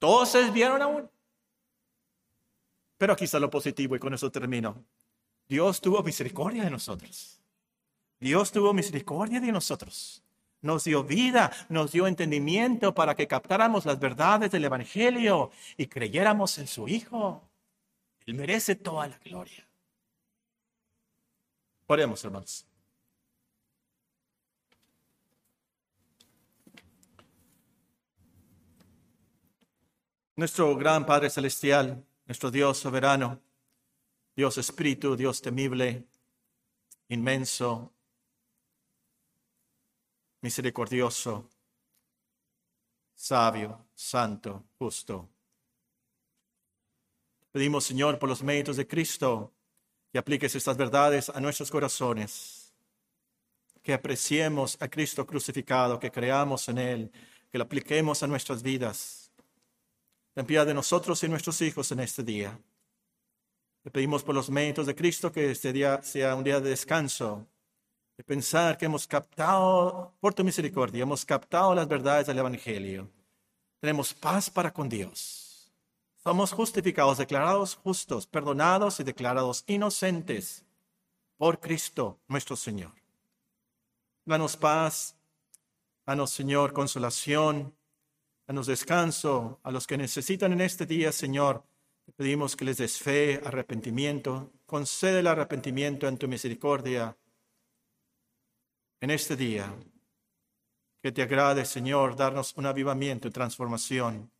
Todos 0.00 0.30
se 0.30 0.38
desviaron 0.38 0.82
aún. 0.82 1.10
Pero 2.98 3.12
aquí 3.12 3.24
está 3.24 3.38
lo 3.38 3.50
positivo 3.50 3.94
y 3.94 3.98
con 3.98 4.14
eso 4.14 4.32
termino. 4.32 4.84
Dios 5.48 5.80
tuvo 5.80 6.02
misericordia 6.02 6.64
de 6.64 6.70
nosotros. 6.70 7.40
Dios 8.18 8.50
tuvo 8.50 8.72
misericordia 8.72 9.40
de 9.40 9.52
nosotros. 9.52 10.22
Nos 10.66 10.82
dio 10.82 11.04
vida, 11.04 11.52
nos 11.68 11.92
dio 11.92 12.08
entendimiento 12.08 12.92
para 12.92 13.14
que 13.14 13.28
captáramos 13.28 13.86
las 13.86 14.00
verdades 14.00 14.50
del 14.50 14.64
Evangelio 14.64 15.52
y 15.76 15.86
creyéramos 15.86 16.58
en 16.58 16.66
su 16.66 16.88
Hijo. 16.88 17.48
Él 18.26 18.34
merece 18.34 18.74
toda 18.74 19.06
la 19.06 19.18
gloria. 19.18 19.64
Oremos, 21.86 22.24
hermanos. 22.24 22.66
Nuestro 30.34 30.76
gran 30.76 31.06
Padre 31.06 31.30
Celestial, 31.30 32.04
nuestro 32.26 32.50
Dios 32.50 32.76
soberano, 32.76 33.40
Dios 34.34 34.58
Espíritu, 34.58 35.16
Dios 35.16 35.40
temible, 35.40 36.04
inmenso, 37.08 37.92
misericordioso, 40.46 41.50
sabio, 43.14 43.86
santo, 43.94 44.64
justo. 44.78 45.28
Pedimos, 47.50 47.84
Señor, 47.84 48.18
por 48.18 48.28
los 48.28 48.42
méritos 48.42 48.76
de 48.76 48.86
Cristo, 48.86 49.52
que 50.12 50.18
apliques 50.18 50.54
estas 50.54 50.76
verdades 50.76 51.28
a 51.28 51.40
nuestros 51.40 51.70
corazones, 51.70 52.72
que 53.82 53.92
apreciemos 53.92 54.76
a 54.80 54.88
Cristo 54.88 55.26
crucificado, 55.26 55.98
que 55.98 56.10
creamos 56.10 56.68
en 56.68 56.78
Él, 56.78 57.12
que 57.50 57.58
lo 57.58 57.64
apliquemos 57.64 58.22
a 58.22 58.26
nuestras 58.26 58.62
vidas 58.62 59.26
Ten 60.36 60.44
piedad 60.44 60.66
de 60.66 60.74
nosotros 60.74 61.22
y 61.24 61.28
nuestros 61.28 61.62
hijos 61.62 61.90
en 61.92 62.00
este 62.00 62.22
día. 62.22 62.60
Le 63.84 63.90
pedimos 63.90 64.22
por 64.22 64.34
los 64.34 64.50
méritos 64.50 64.86
de 64.86 64.94
Cristo 64.94 65.32
que 65.32 65.50
este 65.50 65.72
día 65.72 66.02
sea 66.02 66.34
un 66.34 66.44
día 66.44 66.60
de 66.60 66.68
descanso, 66.68 67.46
de 68.16 68.24
pensar 68.24 68.76
que 68.78 68.86
hemos 68.86 69.06
captado, 69.06 70.14
por 70.20 70.34
tu 70.34 70.42
misericordia, 70.42 71.02
hemos 71.02 71.24
captado 71.24 71.74
las 71.74 71.86
verdades 71.86 72.26
del 72.26 72.38
Evangelio. 72.38 73.10
Tenemos 73.80 74.14
paz 74.14 74.48
para 74.48 74.72
con 74.72 74.88
Dios. 74.88 75.72
Somos 76.22 76.52
justificados, 76.52 77.18
declarados 77.18 77.74
justos, 77.76 78.26
perdonados 78.26 78.98
y 79.00 79.04
declarados 79.04 79.64
inocentes 79.66 80.64
por 81.36 81.60
Cristo 81.60 82.18
nuestro 82.26 82.56
Señor. 82.56 82.92
Danos 84.24 84.56
paz, 84.56 85.14
danos 86.04 86.30
Señor 86.30 86.72
consolación, 86.72 87.76
Danos 88.46 88.68
descanso 88.68 89.58
a 89.64 89.72
los 89.72 89.88
que 89.88 89.96
necesitan 89.96 90.52
en 90.52 90.60
este 90.60 90.86
día, 90.86 91.10
Señor. 91.10 91.64
Te 92.04 92.12
pedimos 92.12 92.54
que 92.54 92.64
les 92.64 92.76
des 92.76 92.96
fe, 92.96 93.40
arrepentimiento. 93.44 94.52
Concede 94.66 95.18
el 95.18 95.26
arrepentimiento 95.26 96.06
en 96.06 96.16
tu 96.16 96.28
misericordia 96.28 97.16
en 99.00 99.10
este 99.10 99.36
día. 99.36 99.74
Que 101.02 101.12
te 101.12 101.22
agrade, 101.22 101.64
Señor, 101.64 102.16
darnos 102.16 102.54
un 102.56 102.66
avivamiento 102.66 103.28
y 103.28 103.30
transformación. 103.30 104.30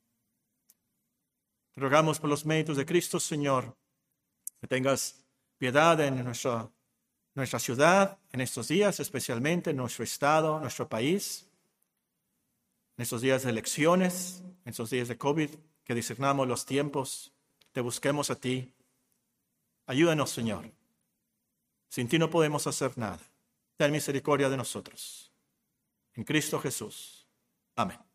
Te 1.73 1.81
rogamos 1.81 2.19
por 2.19 2.31
los 2.31 2.45
méritos 2.45 2.77
de 2.77 2.87
Cristo, 2.87 3.21
Señor, 3.21 3.77
que 4.61 4.67
tengas 4.67 5.25
piedad 5.59 6.01
en 6.01 6.25
nuestra, 6.25 6.71
nuestra 7.35 7.59
ciudad, 7.59 8.19
en 8.33 8.41
estos 8.41 8.69
días, 8.69 8.99
especialmente 8.99 9.71
en 9.71 9.77
nuestro 9.77 10.05
estado, 10.05 10.59
nuestro 10.59 10.89
país 10.89 11.47
en 12.97 13.03
estos 13.03 13.21
días 13.21 13.43
de 13.43 13.51
elecciones, 13.51 14.43
en 14.65 14.71
estos 14.71 14.91
días 14.91 15.09
de 15.09 15.19
COVID, 15.19 15.51
que 15.85 15.95
discernamos 15.95 16.49
los 16.49 16.65
tiempos, 16.65 17.33
te 17.73 17.83
busquemos 17.83 18.31
a 18.31 18.37
ti. 18.37 18.73
Ayúdanos, 19.87 20.31
Señor. 20.31 20.73
Sin 21.89 22.09
ti 22.09 22.19
no 22.19 22.31
podemos 22.31 22.67
hacer 22.67 22.97
nada. 22.97 23.21
Ten 23.77 23.93
misericordia 23.93 24.49
de 24.49 24.57
nosotros. 24.57 25.33
En 26.15 26.25
Cristo 26.25 26.59
Jesús. 26.59 27.29
Amén. 27.77 28.06